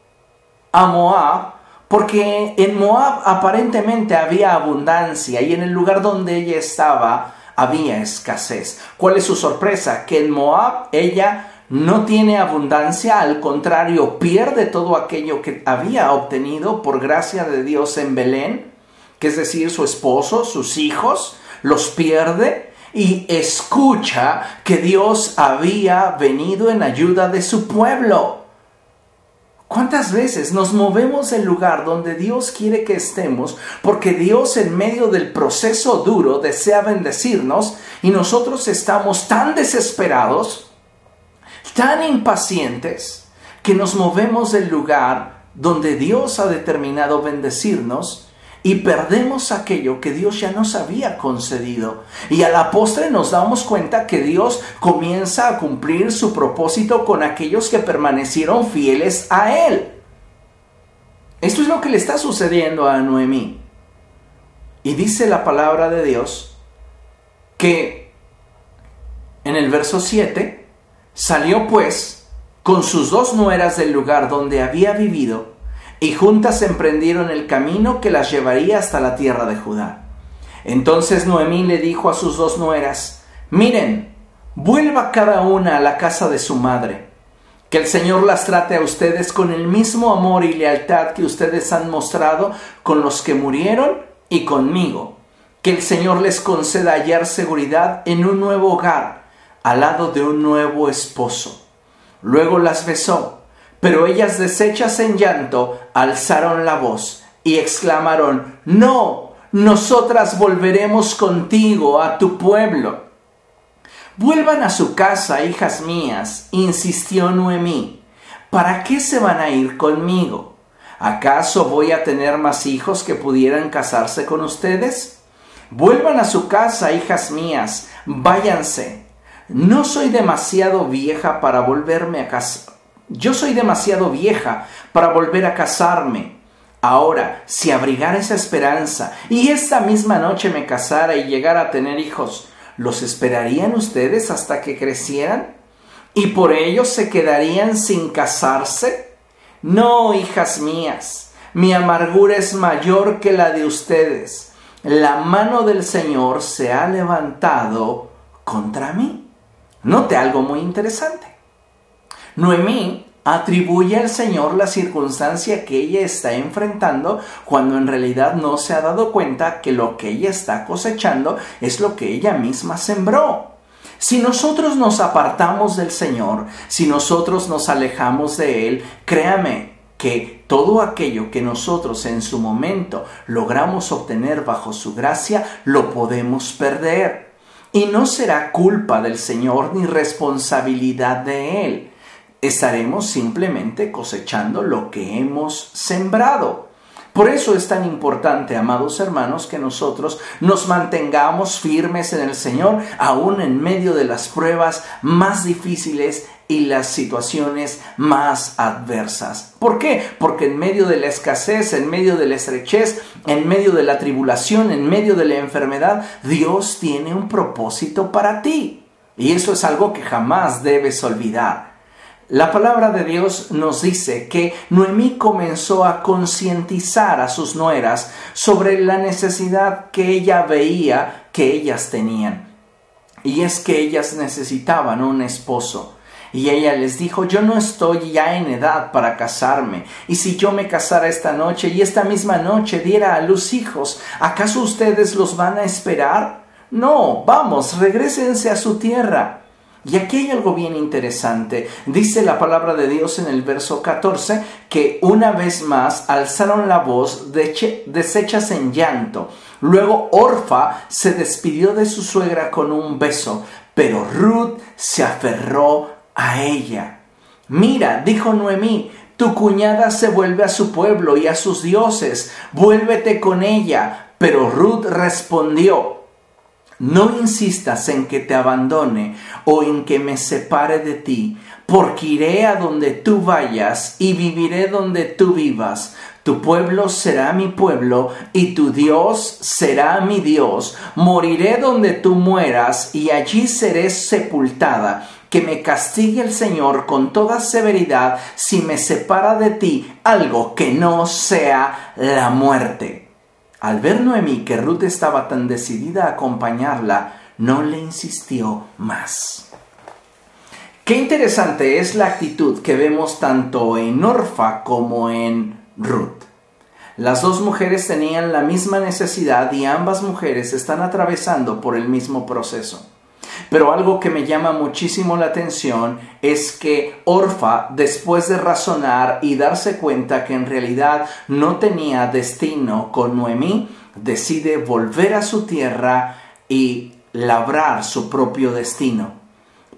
[0.71, 1.60] a Moab
[1.91, 8.79] porque en Moab aparentemente había abundancia y en el lugar donde ella estaba había escasez.
[8.95, 10.05] ¿Cuál es su sorpresa?
[10.05, 16.81] Que en Moab ella no tiene abundancia, al contrario, pierde todo aquello que había obtenido
[16.81, 18.71] por gracia de Dios en Belén,
[19.19, 26.71] que es decir, su esposo, sus hijos, los pierde y escucha que Dios había venido
[26.71, 28.40] en ayuda de su pueblo.
[29.73, 35.07] ¿Cuántas veces nos movemos del lugar donde Dios quiere que estemos porque Dios en medio
[35.07, 40.69] del proceso duro desea bendecirnos y nosotros estamos tan desesperados,
[41.73, 43.29] tan impacientes,
[43.63, 48.27] que nos movemos del lugar donde Dios ha determinado bendecirnos
[48.63, 52.03] y perdemos aquello que Dios ya nos había concedido.
[52.29, 57.23] Y a la postre nos damos cuenta que Dios comienza a cumplir su propósito con
[57.23, 59.91] aquellos que permanecieron fieles a Él.
[61.41, 63.59] Esto es lo que le está sucediendo a Noemí.
[64.83, 66.57] Y dice la palabra de Dios
[67.57, 68.11] que
[69.43, 70.67] en el verso 7
[71.13, 72.27] salió pues
[72.63, 75.53] con sus dos nueras del lugar donde había vivido
[76.01, 80.01] y juntas emprendieron el camino que las llevaría hasta la tierra de Judá.
[80.63, 84.15] Entonces Noemí le dijo a sus dos nueras, miren,
[84.55, 87.05] vuelva cada una a la casa de su madre,
[87.69, 91.71] que el Señor las trate a ustedes con el mismo amor y lealtad que ustedes
[91.71, 95.17] han mostrado con los que murieron y conmigo,
[95.61, 99.25] que el Señor les conceda hallar seguridad en un nuevo hogar,
[99.61, 101.63] al lado de un nuevo esposo.
[102.23, 103.40] Luego las besó
[103.81, 112.17] pero ellas deshechas en llanto alzaron la voz y exclamaron, No, nosotras volveremos contigo a
[112.19, 113.09] tu pueblo.
[114.17, 118.03] Vuelvan a su casa, hijas mías, insistió Noemí.
[118.51, 120.57] ¿Para qué se van a ir conmigo?
[120.99, 125.21] ¿Acaso voy a tener más hijos que pudieran casarse con ustedes?
[125.71, 129.07] Vuelvan a su casa, hijas mías, váyanse.
[129.47, 132.71] No soy demasiado vieja para volverme a casa
[133.11, 136.39] yo soy demasiado vieja para volver a casarme.
[136.81, 141.99] Ahora, si abrigara esa esperanza y esta misma noche me casara y llegara a tener
[141.99, 142.47] hijos,
[142.77, 145.55] ¿los esperarían ustedes hasta que crecieran?
[146.13, 149.13] ¿Y por ello se quedarían sin casarse?
[149.61, 154.53] No, hijas mías, mi amargura es mayor que la de ustedes.
[154.83, 158.09] La mano del Señor se ha levantado
[158.43, 159.29] contra mí.
[159.83, 161.40] Note algo muy interesante.
[162.35, 168.73] Noemí atribuye al Señor la circunstancia que ella está enfrentando cuando en realidad no se
[168.73, 173.51] ha dado cuenta que lo que ella está cosechando es lo que ella misma sembró.
[173.99, 180.81] Si nosotros nos apartamos del Señor, si nosotros nos alejamos de Él, créame que todo
[180.81, 187.33] aquello que nosotros en su momento logramos obtener bajo su gracia, lo podemos perder.
[187.71, 191.90] Y no será culpa del Señor ni responsabilidad de Él.
[192.41, 196.69] Estaremos simplemente cosechando lo que hemos sembrado.
[197.13, 202.79] Por eso es tan importante, amados hermanos, que nosotros nos mantengamos firmes en el Señor,
[202.97, 209.53] aún en medio de las pruebas más difíciles y las situaciones más adversas.
[209.59, 210.03] ¿Por qué?
[210.17, 213.99] Porque en medio de la escasez, en medio de la estrechez, en medio de la
[213.99, 218.83] tribulación, en medio de la enfermedad, Dios tiene un propósito para ti.
[219.15, 221.70] Y eso es algo que jamás debes olvidar.
[222.31, 228.79] La palabra de Dios nos dice que Noemí comenzó a concientizar a sus nueras sobre
[228.79, 232.47] la necesidad que ella veía que ellas tenían.
[233.25, 235.97] Y es que ellas necesitaban un esposo.
[236.31, 240.53] Y ella les dijo, yo no estoy ya en edad para casarme, y si yo
[240.53, 245.35] me casara esta noche y esta misma noche diera a luz hijos, ¿acaso ustedes los
[245.35, 246.45] van a esperar?
[246.71, 249.40] No, vamos, regresense a su tierra.
[249.83, 251.67] Y aquí hay algo bien interesante.
[251.87, 256.79] Dice la palabra de Dios en el verso 14 que una vez más alzaron la
[256.79, 259.29] voz deshechas en llanto.
[259.61, 266.43] Luego Orfa se despidió de su suegra con un beso, pero Ruth se aferró a
[266.43, 266.99] ella.
[267.47, 273.19] Mira, dijo Noemí, tu cuñada se vuelve a su pueblo y a sus dioses, vuélvete
[273.19, 274.13] con ella.
[274.17, 276.00] Pero Ruth respondió,
[276.81, 279.15] no insistas en que te abandone
[279.45, 284.67] o en que me separe de ti, porque iré a donde tú vayas y viviré
[284.67, 285.95] donde tú vivas.
[286.23, 290.75] Tu pueblo será mi pueblo y tu Dios será mi Dios.
[290.95, 295.07] Moriré donde tú mueras y allí seré sepultada.
[295.29, 300.73] Que me castigue el Señor con toda severidad si me separa de ti algo que
[300.73, 303.00] no sea la muerte.
[303.61, 309.51] Al ver Noemí que Ruth estaba tan decidida a acompañarla, no le insistió más.
[310.83, 316.23] Qué interesante es la actitud que vemos tanto en Orfa como en Ruth.
[316.97, 322.25] Las dos mujeres tenían la misma necesidad y ambas mujeres están atravesando por el mismo
[322.25, 322.90] proceso.
[323.49, 329.35] Pero algo que me llama muchísimo la atención es que Orfa, después de razonar y
[329.35, 336.17] darse cuenta que en realidad no tenía destino con Noemí, decide volver a su tierra
[336.47, 339.13] y labrar su propio destino.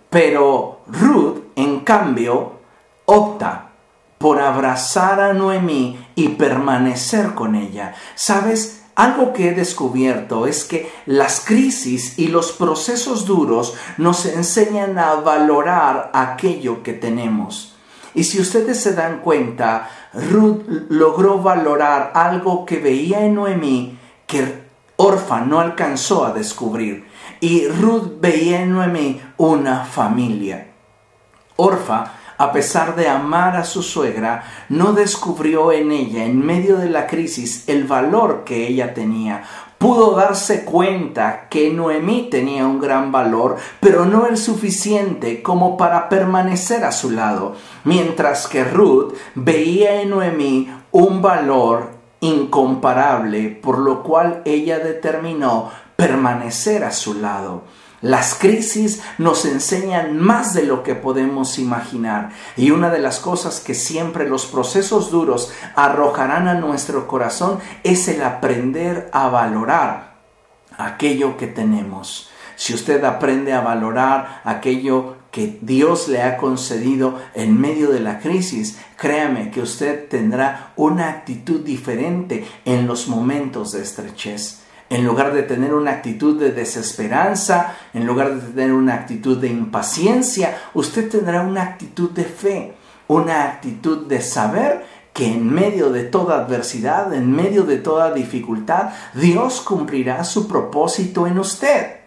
[0.10, 2.54] Pero Ruth, en cambio,
[3.06, 3.69] opta
[4.17, 7.93] por abrazar a Noemí y permanecer con ella.
[8.15, 8.83] ¿Sabes?
[8.96, 15.16] Algo que he descubierto es que las crisis y los procesos duros nos enseñan a
[15.16, 17.74] valorar aquello que tenemos.
[18.14, 24.64] Y si ustedes se dan cuenta, Ruth logró valorar algo que veía en Noemí que
[24.96, 27.08] Orfa no alcanzó a descubrir.
[27.40, 30.68] Y Ruth veía en Noemí una familia.
[31.56, 36.90] Orfa a pesar de amar a su suegra, no descubrió en ella, en medio de
[36.90, 39.44] la crisis, el valor que ella tenía.
[39.78, 46.10] Pudo darse cuenta que Noemí tenía un gran valor, pero no el suficiente como para
[46.10, 54.04] permanecer a su lado, mientras que Ruth veía en Noemí un valor incomparable, por lo
[54.04, 57.64] cual ella determinó permanecer a su lado.
[58.04, 63.62] Las crisis nos enseñan más de lo que podemos imaginar y una de las cosas
[63.62, 70.16] que siempre los procesos duros arrojarán a nuestro corazón es el aprender a valorar
[70.78, 72.30] aquello que tenemos.
[72.58, 78.20] Si usted aprende a valorar aquello que Dios le ha concedido en medio de la
[78.20, 84.62] crisis, créame que usted tendrá una actitud diferente en los momentos de estrechez.
[84.94, 89.48] En lugar de tener una actitud de desesperanza, en lugar de tener una actitud de
[89.48, 92.76] impaciencia, usted tendrá una actitud de fe,
[93.08, 98.92] una actitud de saber que en medio de toda adversidad, en medio de toda dificultad,
[99.16, 102.03] Dios cumplirá su propósito en usted.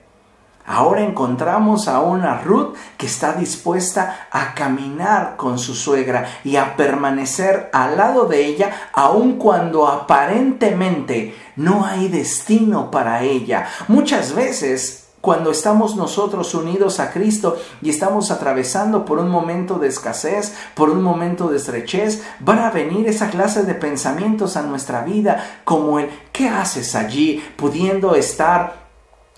[0.67, 6.77] Ahora encontramos a una Ruth que está dispuesta a caminar con su suegra y a
[6.77, 13.67] permanecer al lado de ella aun cuando aparentemente no hay destino para ella.
[13.87, 19.89] Muchas veces cuando estamos nosotros unidos a Cristo y estamos atravesando por un momento de
[19.89, 25.03] escasez, por un momento de estrechez, van a venir esa clase de pensamientos a nuestra
[25.03, 28.86] vida como el ¿qué haces allí pudiendo estar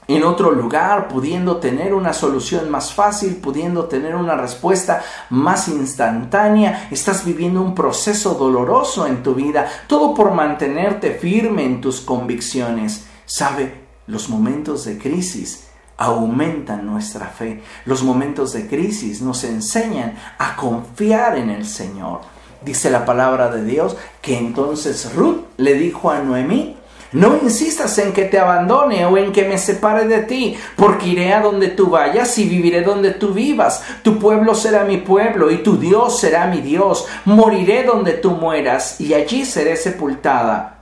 [0.09, 6.89] en otro lugar, pudiendo tener una solución más fácil, pudiendo tener una respuesta más instantánea.
[6.91, 13.07] Estás viviendo un proceso doloroso en tu vida, todo por mantenerte firme en tus convicciones.
[13.27, 17.63] Sabe, los momentos de crisis aumentan nuestra fe.
[17.85, 22.23] Los momentos de crisis nos enseñan a confiar en el Señor.
[22.65, 26.78] Dice la palabra de Dios que entonces Ruth le dijo a Noemí,
[27.13, 31.33] no insistas en que te abandone o en que me separe de ti, porque iré
[31.33, 33.83] a donde tú vayas y viviré donde tú vivas.
[34.03, 37.07] Tu pueblo será mi pueblo y tu Dios será mi Dios.
[37.25, 40.81] Moriré donde tú mueras y allí seré sepultada.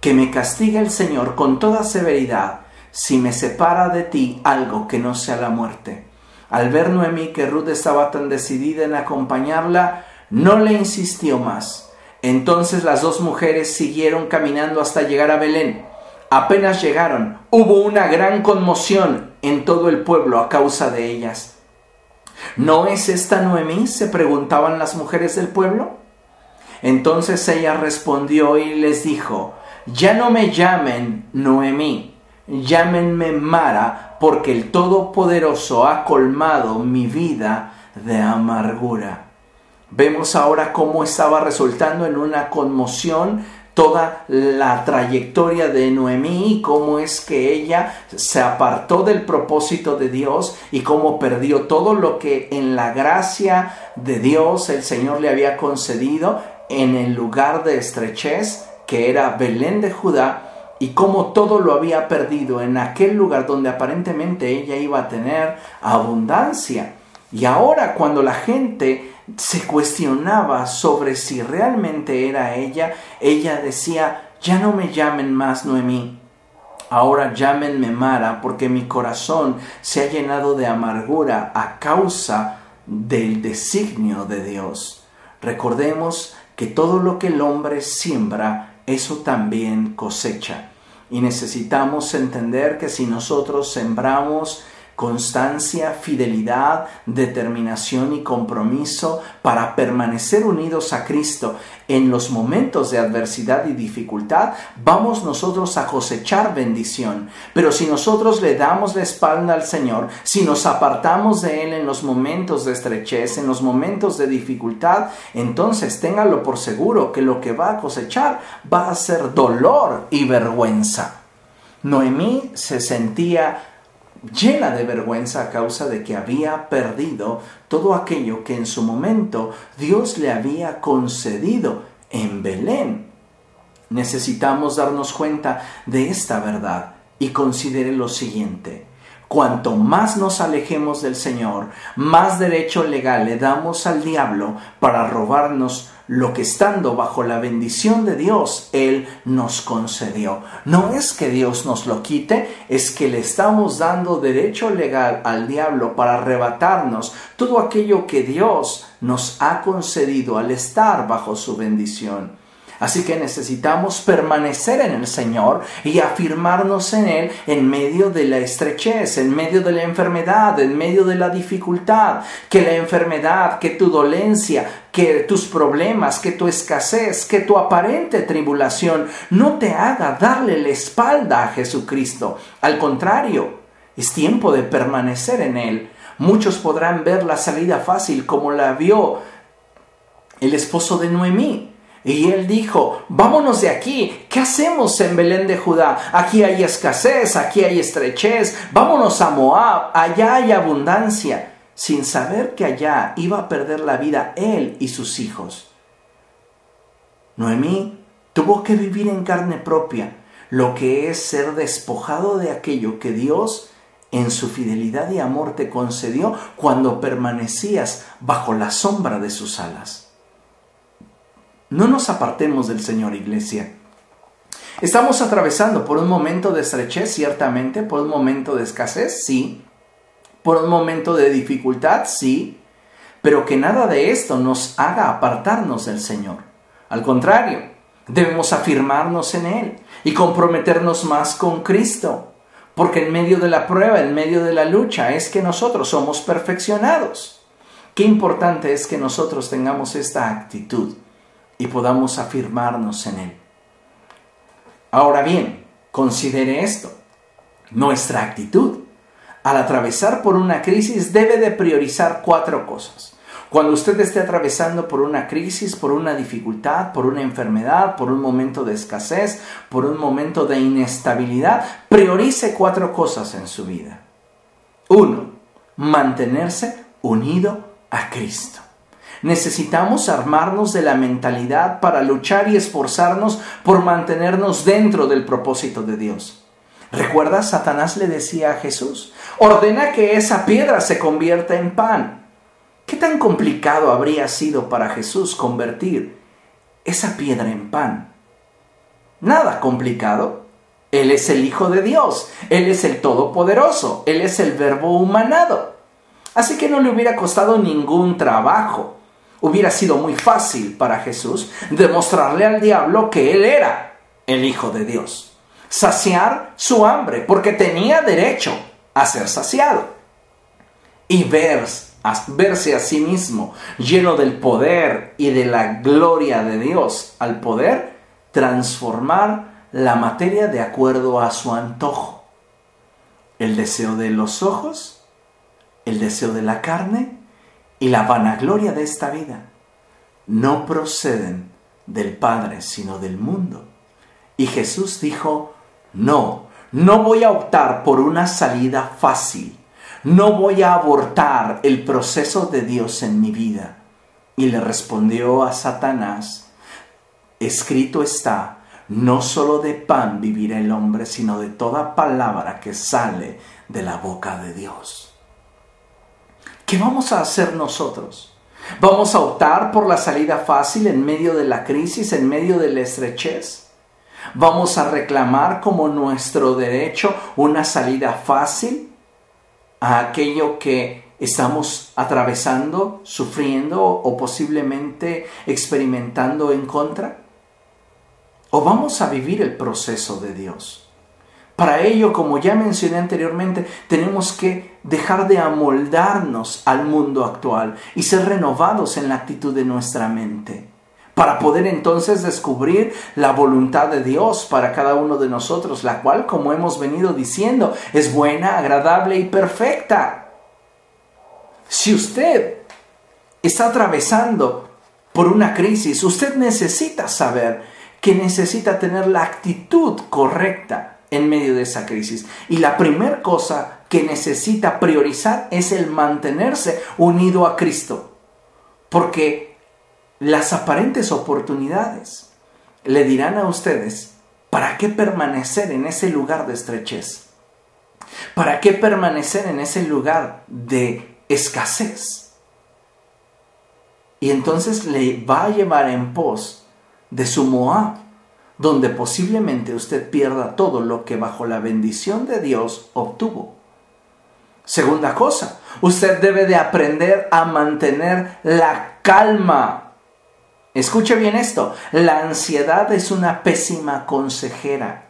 [0.00, 2.60] Que me castigue el Señor con toda severidad
[2.90, 6.06] si me separa de ti algo que no sea la muerte.
[6.48, 11.87] Al ver Noemí que Ruth estaba tan decidida en acompañarla, no le insistió más
[12.22, 15.84] entonces las dos mujeres siguieron caminando hasta llegar a Belén.
[16.30, 21.58] Apenas llegaron, hubo una gran conmoción en todo el pueblo a causa de ellas.
[22.56, 23.86] ¿No es esta Noemí?
[23.86, 25.98] se preguntaban las mujeres del pueblo.
[26.82, 29.54] Entonces ella respondió y les dijo,
[29.86, 32.14] ya no me llamen Noemí,
[32.46, 39.27] llámenme Mara, porque el Todopoderoso ha colmado mi vida de amargura.
[39.90, 46.98] Vemos ahora cómo estaba resultando en una conmoción toda la trayectoria de Noemí y cómo
[46.98, 52.48] es que ella se apartó del propósito de Dios y cómo perdió todo lo que
[52.50, 58.68] en la gracia de Dios el Señor le había concedido en el lugar de estrechez
[58.86, 63.70] que era Belén de Judá y cómo todo lo había perdido en aquel lugar donde
[63.70, 66.94] aparentemente ella iba a tener abundancia.
[67.30, 74.58] Y ahora cuando la gente se cuestionaba sobre si realmente era ella, ella decía, ya
[74.58, 76.18] no me llamen más Noemí,
[76.90, 84.24] ahora llámenme Mara, porque mi corazón se ha llenado de amargura a causa del designio
[84.24, 85.04] de Dios.
[85.42, 90.70] Recordemos que todo lo que el hombre siembra, eso también cosecha.
[91.10, 94.64] Y necesitamos entender que si nosotros sembramos
[94.98, 101.54] constancia, fidelidad, determinación y compromiso para permanecer unidos a Cristo
[101.86, 107.30] en los momentos de adversidad y dificultad, vamos nosotros a cosechar bendición.
[107.54, 111.86] Pero si nosotros le damos la espalda al Señor, si nos apartamos de Él en
[111.86, 117.40] los momentos de estrechez, en los momentos de dificultad, entonces téngalo por seguro que lo
[117.40, 118.40] que va a cosechar
[118.70, 121.20] va a ser dolor y vergüenza.
[121.84, 123.77] Noemí se sentía
[124.22, 129.52] llena de vergüenza a causa de que había perdido todo aquello que en su momento
[129.76, 133.06] Dios le había concedido en Belén.
[133.90, 138.86] Necesitamos darnos cuenta de esta verdad y considere lo siguiente.
[139.28, 145.90] Cuanto más nos alejemos del Señor, más derecho legal le damos al diablo para robarnos
[146.08, 150.42] lo que estando bajo la bendición de Dios, Él nos concedió.
[150.64, 155.46] No es que Dios nos lo quite, es que le estamos dando derecho legal al
[155.46, 162.47] diablo para arrebatarnos todo aquello que Dios nos ha concedido al estar bajo su bendición.
[162.80, 168.38] Así que necesitamos permanecer en el Señor y afirmarnos en Él en medio de la
[168.38, 172.20] estrechez, en medio de la enfermedad, en medio de la dificultad.
[172.48, 178.22] Que la enfermedad, que tu dolencia, que tus problemas, que tu escasez, que tu aparente
[178.22, 182.38] tribulación no te haga darle la espalda a Jesucristo.
[182.60, 183.58] Al contrario,
[183.96, 185.90] es tiempo de permanecer en Él.
[186.18, 189.18] Muchos podrán ver la salida fácil como la vio
[190.40, 191.67] el esposo de Noemí
[192.12, 196.10] y él dijo, vámonos de aquí, ¿qué hacemos en Belén de Judá?
[196.12, 202.64] Aquí hay escasez, aquí hay estrechez, vámonos a Moab, allá hay abundancia, sin saber que
[202.64, 205.70] allá iba a perder la vida él y sus hijos.
[207.36, 207.98] Noemí
[208.32, 210.16] tuvo que vivir en carne propia
[210.48, 213.68] lo que es ser despojado de aquello que Dios
[214.12, 220.07] en su fidelidad y amor te concedió cuando permanecías bajo la sombra de sus alas.
[221.70, 223.74] No nos apartemos del Señor, iglesia.
[224.80, 229.62] Estamos atravesando por un momento de estrechez, ciertamente, por un momento de escasez, sí,
[230.42, 232.58] por un momento de dificultad, sí,
[233.20, 236.38] pero que nada de esto nos haga apartarnos del Señor.
[236.88, 237.58] Al contrario,
[238.06, 242.32] debemos afirmarnos en Él y comprometernos más con Cristo,
[242.74, 246.22] porque en medio de la prueba, en medio de la lucha, es que nosotros somos
[246.22, 247.42] perfeccionados.
[247.94, 250.94] Qué importante es que nosotros tengamos esta actitud
[251.58, 253.36] y podamos afirmarnos en Él.
[254.90, 256.92] Ahora bien, considere esto.
[257.70, 258.78] Nuestra actitud
[259.42, 263.14] al atravesar por una crisis debe de priorizar cuatro cosas.
[263.50, 268.20] Cuando usted esté atravesando por una crisis, por una dificultad, por una enfermedad, por un
[268.20, 269.40] momento de escasez,
[269.70, 274.02] por un momento de inestabilidad, priorice cuatro cosas en su vida.
[274.88, 275.30] Uno,
[275.76, 278.60] mantenerse unido a Cristo.
[279.22, 285.96] Necesitamos armarnos de la mentalidad para luchar y esforzarnos por mantenernos dentro del propósito de
[285.96, 286.44] Dios.
[286.92, 287.42] ¿Recuerda?
[287.42, 292.26] Satanás le decía a Jesús, ordena que esa piedra se convierta en pan.
[292.86, 296.18] ¿Qué tan complicado habría sido para Jesús convertir
[296.84, 298.14] esa piedra en pan?
[299.20, 300.46] Nada complicado.
[300.90, 305.74] Él es el Hijo de Dios, Él es el Todopoderoso, Él es el Verbo humanado.
[306.34, 308.97] Así que no le hubiera costado ningún trabajo.
[309.40, 313.94] Hubiera sido muy fácil para Jesús demostrarle al diablo que Él era
[314.26, 315.32] el Hijo de Dios.
[315.68, 318.52] Saciar su hambre, porque tenía derecho
[318.94, 319.86] a ser saciado.
[321.06, 321.66] Y ver,
[322.28, 327.96] verse a sí mismo lleno del poder y de la gloria de Dios, al poder
[328.32, 332.24] transformar la materia de acuerdo a su antojo.
[333.38, 335.02] El deseo de los ojos,
[335.84, 337.17] el deseo de la carne
[337.78, 339.46] y la vanagloria de esta vida
[340.26, 341.50] no proceden
[341.86, 343.64] del Padre, sino del mundo.
[344.36, 345.54] Y Jesús dijo,
[345.92, 349.56] no, no voy a optar por una salida fácil,
[350.04, 353.78] no voy a abortar el proceso de Dios en mi vida.
[354.36, 356.50] Y le respondió a Satanás,
[357.40, 358.58] escrito está,
[358.88, 363.96] no solo de pan vivirá el hombre, sino de toda palabra que sale de la
[363.96, 365.07] boca de Dios.
[366.68, 368.34] ¿Qué vamos a hacer nosotros?
[368.78, 372.70] ¿Vamos a optar por la salida fácil en medio de la crisis, en medio de
[372.70, 373.70] la estrechez?
[374.34, 378.92] ¿Vamos a reclamar como nuestro derecho una salida fácil
[379.80, 387.22] a aquello que estamos atravesando, sufriendo o posiblemente experimentando en contra?
[388.50, 390.87] ¿O vamos a vivir el proceso de Dios?
[391.58, 398.04] Para ello, como ya mencioné anteriormente, tenemos que dejar de amoldarnos al mundo actual y
[398.04, 400.68] ser renovados en la actitud de nuestra mente,
[401.14, 406.26] para poder entonces descubrir la voluntad de Dios para cada uno de nosotros, la cual,
[406.26, 410.28] como hemos venido diciendo, es buena, agradable y perfecta.
[411.66, 412.58] Si usted
[413.42, 414.68] está atravesando
[415.12, 417.62] por una crisis, usted necesita saber
[418.00, 422.26] que necesita tener la actitud correcta en medio de esa crisis.
[422.48, 428.16] Y la primera cosa que necesita priorizar es el mantenerse unido a Cristo.
[428.88, 429.56] Porque
[430.18, 432.30] las aparentes oportunidades
[432.84, 434.14] le dirán a ustedes,
[434.50, 437.26] ¿para qué permanecer en ese lugar de estrechez?
[438.34, 442.32] ¿Para qué permanecer en ese lugar de escasez?
[444.20, 446.66] Y entonces le va a llevar en pos
[447.10, 448.07] de su Moab
[448.58, 453.54] donde posiblemente usted pierda todo lo que bajo la bendición de Dios obtuvo.
[454.64, 459.94] Segunda cosa, usted debe de aprender a mantener la calma.
[460.74, 465.07] Escuche bien esto, la ansiedad es una pésima consejera.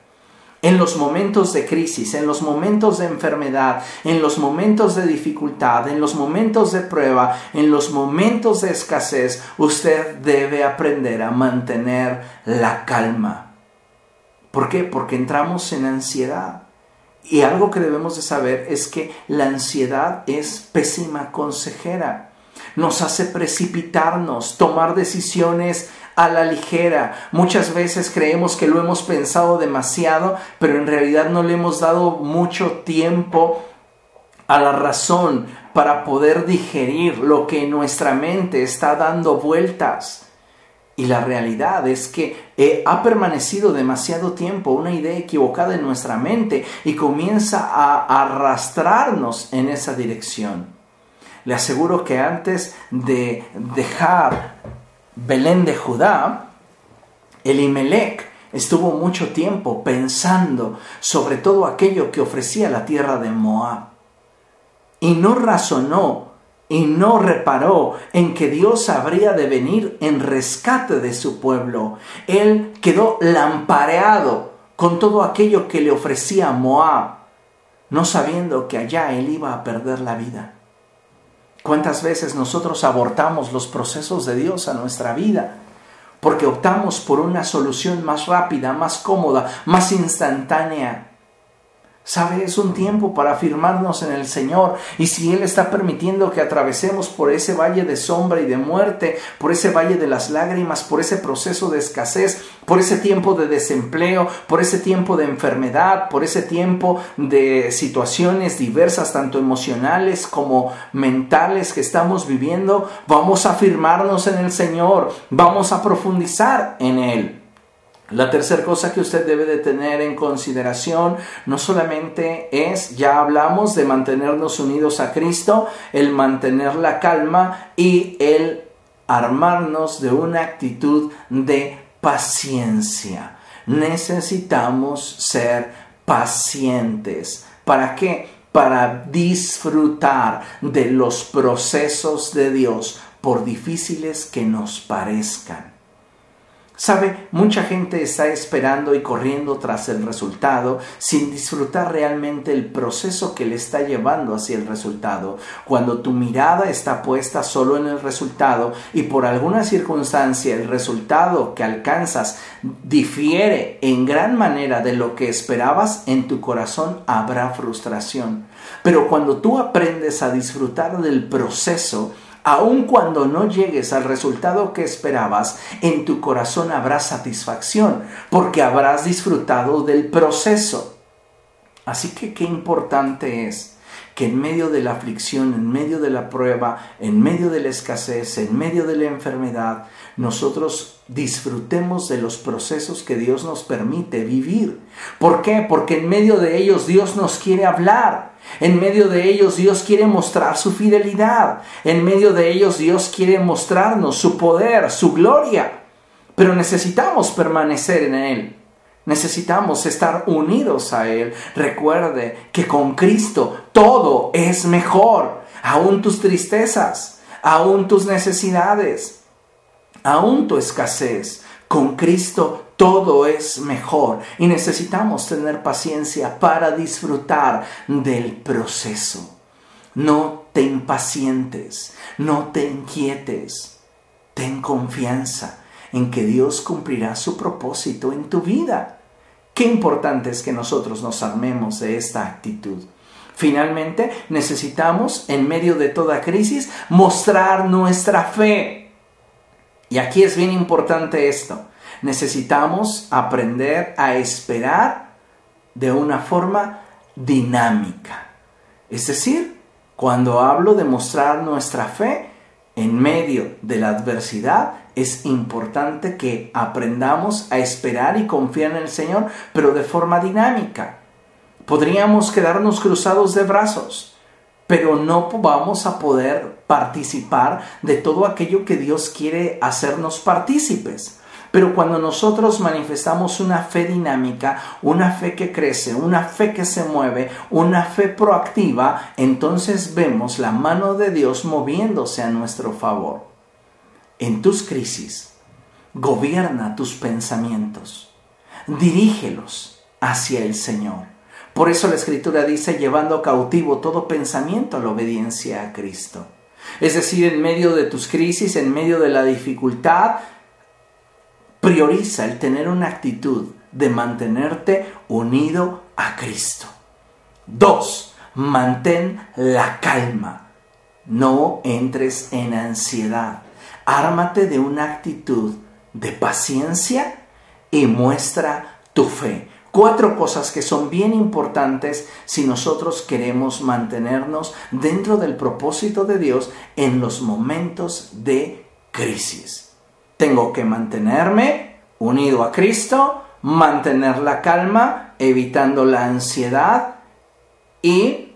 [0.61, 5.87] En los momentos de crisis, en los momentos de enfermedad, en los momentos de dificultad,
[5.89, 12.23] en los momentos de prueba, en los momentos de escasez, usted debe aprender a mantener
[12.45, 13.53] la calma.
[14.51, 14.83] ¿Por qué?
[14.83, 16.63] Porque entramos en ansiedad.
[17.23, 22.33] Y algo que debemos de saber es que la ansiedad es pésima consejera.
[22.75, 27.29] Nos hace precipitarnos, tomar decisiones a la ligera.
[27.31, 32.11] Muchas veces creemos que lo hemos pensado demasiado, pero en realidad no le hemos dado
[32.11, 33.63] mucho tiempo
[34.49, 40.27] a la razón para poder digerir lo que nuestra mente está dando vueltas.
[40.97, 46.17] Y la realidad es que eh, ha permanecido demasiado tiempo una idea equivocada en nuestra
[46.17, 50.67] mente y comienza a arrastrarnos en esa dirección.
[51.45, 54.57] Le aseguro que antes de dejar
[55.27, 56.51] Belén de Judá,
[57.43, 63.89] Elimelech estuvo mucho tiempo pensando sobre todo aquello que ofrecía la tierra de Moab
[65.01, 66.29] y no razonó
[66.69, 71.99] y no reparó en que Dios habría de venir en rescate de su pueblo.
[72.29, 77.17] Él quedó lampareado con todo aquello que le ofrecía Moab,
[77.91, 80.58] no sabiendo que allá él iba a perder la vida.
[81.63, 85.57] ¿Cuántas veces nosotros abortamos los procesos de Dios a nuestra vida?
[86.21, 91.09] Porque optamos por una solución más rápida, más cómoda, más instantánea.
[92.05, 92.43] ¿Sabe?
[92.43, 94.77] Es un tiempo para afirmarnos en el Señor.
[94.97, 99.19] Y si Él está permitiendo que atravesemos por ese valle de sombra y de muerte,
[99.37, 103.49] por ese valle de las lágrimas, por ese proceso de escasez, por ese tiempo de
[103.49, 110.73] desempleo, por ese tiempo de enfermedad, por ese tiempo de situaciones diversas, tanto emocionales como
[110.93, 117.43] mentales que estamos viviendo, vamos a afirmarnos en el Señor, vamos a profundizar en Él.
[118.11, 121.17] La tercera cosa que usted debe de tener en consideración
[121.47, 128.17] no solamente es, ya hablamos de mantenernos unidos a Cristo, el mantener la calma y
[128.21, 128.65] el
[129.07, 133.39] armarnos de una actitud de paciencia.
[133.67, 135.73] Necesitamos ser
[136.05, 137.45] pacientes.
[137.65, 138.29] ¿Para qué?
[138.53, 145.78] Para disfrutar de los procesos de Dios, por difíciles que nos parezcan.
[146.81, 153.35] Sabe, mucha gente está esperando y corriendo tras el resultado sin disfrutar realmente el proceso
[153.35, 155.39] que le está llevando hacia el resultado.
[155.65, 161.53] Cuando tu mirada está puesta solo en el resultado y por alguna circunstancia el resultado
[161.53, 162.39] que alcanzas
[162.85, 168.47] difiere en gran manera de lo que esperabas, en tu corazón habrá frustración.
[168.85, 172.15] Pero cuando tú aprendes a disfrutar del proceso,
[172.49, 179.05] Aun cuando no llegues al resultado que esperabas, en tu corazón habrá satisfacción, porque habrás
[179.05, 180.97] disfrutado del proceso.
[181.85, 183.77] Así que qué importante es
[184.15, 187.69] que en medio de la aflicción, en medio de la prueba, en medio de la
[187.69, 189.85] escasez, en medio de la enfermedad,
[190.17, 194.81] nosotros disfrutemos de los procesos que Dios nos permite vivir.
[195.19, 195.67] ¿Por qué?
[195.69, 198.28] Porque en medio de ellos Dios nos quiere hablar.
[198.61, 201.63] En medio de ellos Dios quiere mostrar su fidelidad.
[201.85, 205.85] En medio de ellos Dios quiere mostrarnos su poder, su gloria.
[206.35, 208.57] Pero necesitamos permanecer en Él.
[209.05, 211.33] Necesitamos estar unidos a Él.
[211.57, 215.41] Recuerde que con Cristo todo es mejor.
[215.63, 219.25] Aún tus tristezas, aún tus necesidades,
[220.03, 221.43] aún tu escasez.
[221.69, 229.37] Con Cristo todo es mejor y necesitamos tener paciencia para disfrutar del proceso.
[229.97, 233.81] No te impacientes, no te inquietes,
[234.33, 235.59] ten confianza
[235.93, 239.01] en que Dios cumplirá su propósito en tu vida.
[239.55, 242.85] Qué importante es que nosotros nos armemos de esta actitud.
[243.35, 248.93] Finalmente, necesitamos, en medio de toda crisis, mostrar nuestra fe.
[249.91, 251.65] Y aquí es bien importante esto
[252.03, 255.17] necesitamos aprender a esperar
[255.75, 256.81] de una forma
[257.15, 258.27] dinámica.
[258.91, 259.61] Es decir,
[259.97, 262.31] cuando hablo de mostrar nuestra fe
[262.77, 268.89] en medio de la adversidad, es importante que aprendamos a esperar y confiar en el
[268.89, 270.99] Señor, pero de forma dinámica.
[271.67, 274.17] Podríamos quedarnos cruzados de brazos,
[274.67, 281.18] pero no vamos a poder participar de todo aquello que Dios quiere hacernos partícipes.
[281.51, 286.85] Pero cuando nosotros manifestamos una fe dinámica, una fe que crece, una fe que se
[286.85, 293.27] mueve, una fe proactiva, entonces vemos la mano de Dios moviéndose a nuestro favor.
[294.19, 295.35] En tus crisis,
[295.95, 298.13] gobierna tus pensamientos,
[298.67, 301.07] dirígelos hacia el Señor.
[301.55, 306.27] Por eso la Escritura dice, llevando cautivo todo pensamiento a la obediencia a Cristo.
[306.81, 310.17] Es decir, en medio de tus crisis, en medio de la dificultad,
[311.69, 316.67] prioriza el tener una actitud de mantenerte unido a Cristo.
[317.47, 320.47] Dos, mantén la calma.
[321.05, 323.43] No entres en ansiedad.
[323.85, 325.57] Ármate de una actitud
[325.93, 327.27] de paciencia
[327.71, 329.51] y muestra tu fe.
[329.71, 336.51] Cuatro cosas que son bien importantes si nosotros queremos mantenernos dentro del propósito de Dios
[336.77, 339.68] en los momentos de crisis.
[340.19, 346.97] Tengo que mantenerme unido a Cristo, mantener la calma, evitando la ansiedad
[347.83, 348.33] y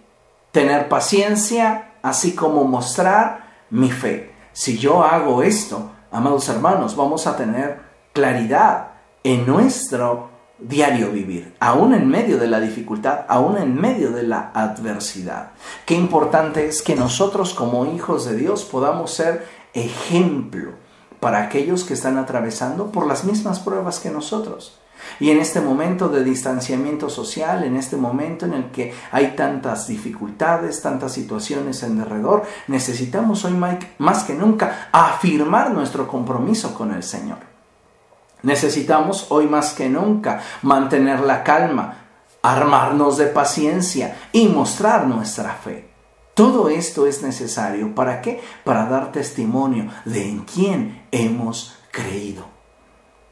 [0.53, 4.33] tener paciencia, así como mostrar mi fe.
[4.53, 7.81] Si yo hago esto, amados hermanos, vamos a tener
[8.13, 8.91] claridad
[9.25, 10.31] en nuestro
[10.61, 15.51] diario vivir, aún en medio de la dificultad, aún en medio de la adversidad.
[15.85, 20.82] Qué importante es que nosotros como hijos de Dios podamos ser ejemplo
[21.23, 24.77] para aquellos que están atravesando por las mismas pruebas que nosotros.
[25.21, 29.87] Y en este momento de distanciamiento social, en este momento en el que hay tantas
[29.87, 33.53] dificultades, tantas situaciones en derredor, necesitamos hoy
[33.99, 37.39] más que nunca afirmar nuestro compromiso con el Señor.
[38.43, 41.99] Necesitamos hoy más que nunca mantener la calma,
[42.43, 45.92] armarnos de paciencia y mostrar nuestra fe.
[46.35, 47.95] Todo esto es necesario.
[47.95, 48.41] ¿Para qué?
[48.65, 52.47] Para dar testimonio de en quién hemos creído.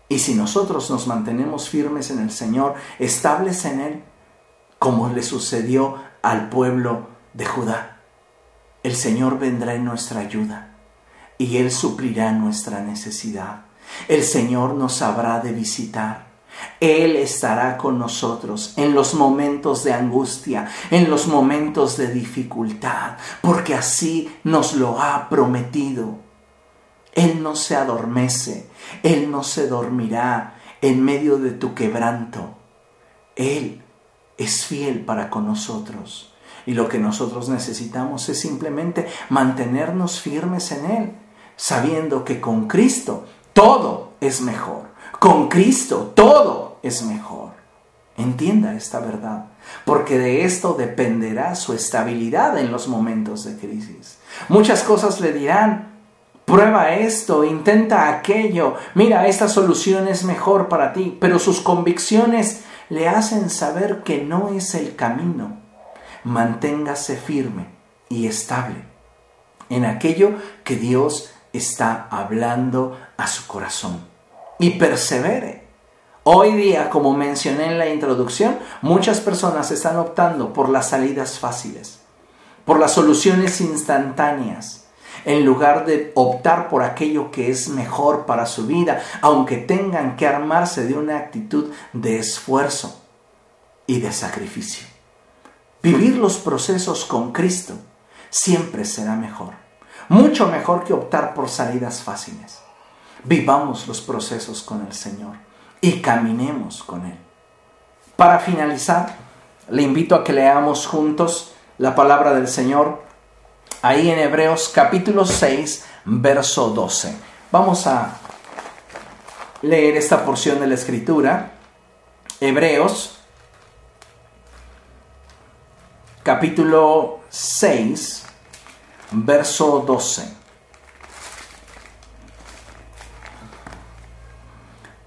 [0.08, 4.02] Y si nosotros nos mantenemos firmes en el Señor, estables en Él,
[4.78, 8.00] como le sucedió al pueblo de Judá,
[8.82, 10.74] el Señor vendrá en nuestra ayuda
[11.38, 13.62] y Él suplirá nuestra necesidad.
[14.08, 16.29] El Señor nos habrá de visitar
[16.80, 23.74] él estará con nosotros en los momentos de angustia, en los momentos de dificultad, porque
[23.74, 26.18] así nos lo ha prometido.
[27.12, 28.68] Él no se adormece,
[29.02, 32.56] Él no se dormirá en medio de tu quebranto.
[33.36, 33.82] Él
[34.38, 36.32] es fiel para con nosotros.
[36.66, 41.12] Y lo que nosotros necesitamos es simplemente mantenernos firmes en Él,
[41.56, 44.90] sabiendo que con Cristo todo es mejor.
[45.20, 47.50] Con Cristo todo es mejor.
[48.16, 49.48] Entienda esta verdad,
[49.84, 54.16] porque de esto dependerá su estabilidad en los momentos de crisis.
[54.48, 55.92] Muchas cosas le dirán,
[56.46, 63.06] prueba esto, intenta aquello, mira, esta solución es mejor para ti, pero sus convicciones le
[63.06, 65.58] hacen saber que no es el camino.
[66.24, 67.66] Manténgase firme
[68.08, 68.86] y estable
[69.68, 70.32] en aquello
[70.64, 74.09] que Dios está hablando a su corazón
[74.60, 75.64] y persevere.
[76.22, 82.00] Hoy día, como mencioné en la introducción, muchas personas están optando por las salidas fáciles,
[82.66, 84.84] por las soluciones instantáneas,
[85.24, 90.26] en lugar de optar por aquello que es mejor para su vida, aunque tengan que
[90.26, 93.02] armarse de una actitud de esfuerzo
[93.86, 94.86] y de sacrificio.
[95.82, 97.74] Vivir los procesos con Cristo
[98.28, 99.54] siempre será mejor,
[100.10, 102.59] mucho mejor que optar por salidas fáciles.
[103.24, 105.36] Vivamos los procesos con el Señor
[105.80, 107.18] y caminemos con Él.
[108.16, 109.16] Para finalizar,
[109.68, 113.02] le invito a que leamos juntos la palabra del Señor
[113.82, 117.16] ahí en Hebreos capítulo 6, verso 12.
[117.50, 118.16] Vamos a
[119.62, 121.52] leer esta porción de la escritura.
[122.40, 123.18] Hebreos
[126.22, 128.24] capítulo 6,
[129.12, 130.39] verso 12.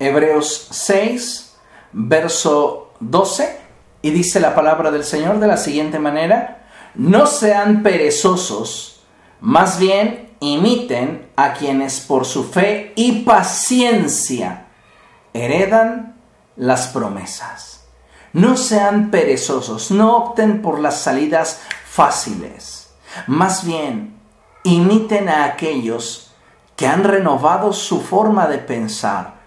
[0.03, 1.55] Hebreos 6,
[1.93, 3.59] verso 12,
[4.01, 9.03] y dice la palabra del Señor de la siguiente manera, no sean perezosos,
[9.39, 14.65] más bien imiten a quienes por su fe y paciencia
[15.33, 16.15] heredan
[16.57, 17.85] las promesas.
[18.33, 22.93] No sean perezosos, no opten por las salidas fáciles.
[23.27, 24.19] Más bien,
[24.63, 26.33] imiten a aquellos
[26.75, 29.42] que han renovado su forma de pensar,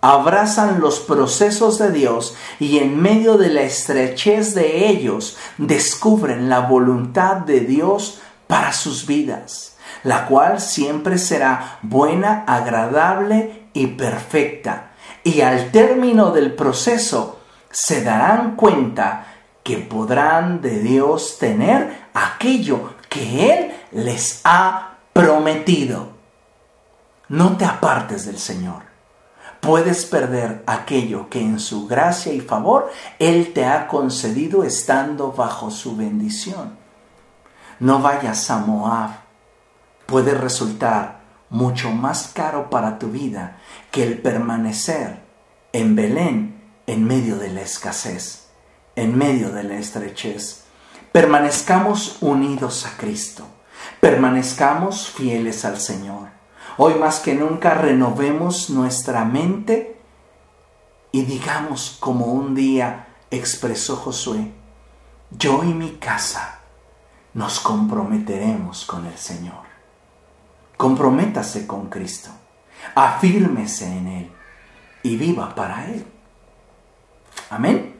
[0.00, 6.60] abrazan los procesos de Dios y en medio de la estrechez de ellos descubren la
[6.60, 14.92] voluntad de Dios para sus vidas, la cual siempre será buena, agradable y perfecta.
[15.22, 17.40] Y al término del proceso
[17.70, 19.26] se darán cuenta
[19.62, 26.08] que podrán de Dios tener aquello que Él les ha prometido.
[27.28, 28.89] No te apartes del Señor
[29.60, 35.70] puedes perder aquello que en su gracia y favor Él te ha concedido estando bajo
[35.70, 36.78] su bendición.
[37.78, 39.10] No vayas a Moab.
[40.06, 43.58] Puede resultar mucho más caro para tu vida
[43.90, 45.20] que el permanecer
[45.72, 48.48] en Belén en medio de la escasez,
[48.96, 50.64] en medio de la estrechez.
[51.12, 53.46] Permanezcamos unidos a Cristo.
[54.00, 56.29] Permanezcamos fieles al Señor
[56.82, 60.00] Hoy más que nunca renovemos nuestra mente
[61.12, 64.50] y digamos como un día expresó Josué,
[65.30, 66.60] yo y mi casa
[67.34, 69.62] nos comprometeremos con el Señor.
[70.78, 72.30] Comprométase con Cristo,
[72.94, 74.32] afírmese en Él
[75.02, 76.06] y viva para Él.
[77.50, 77.99] Amén.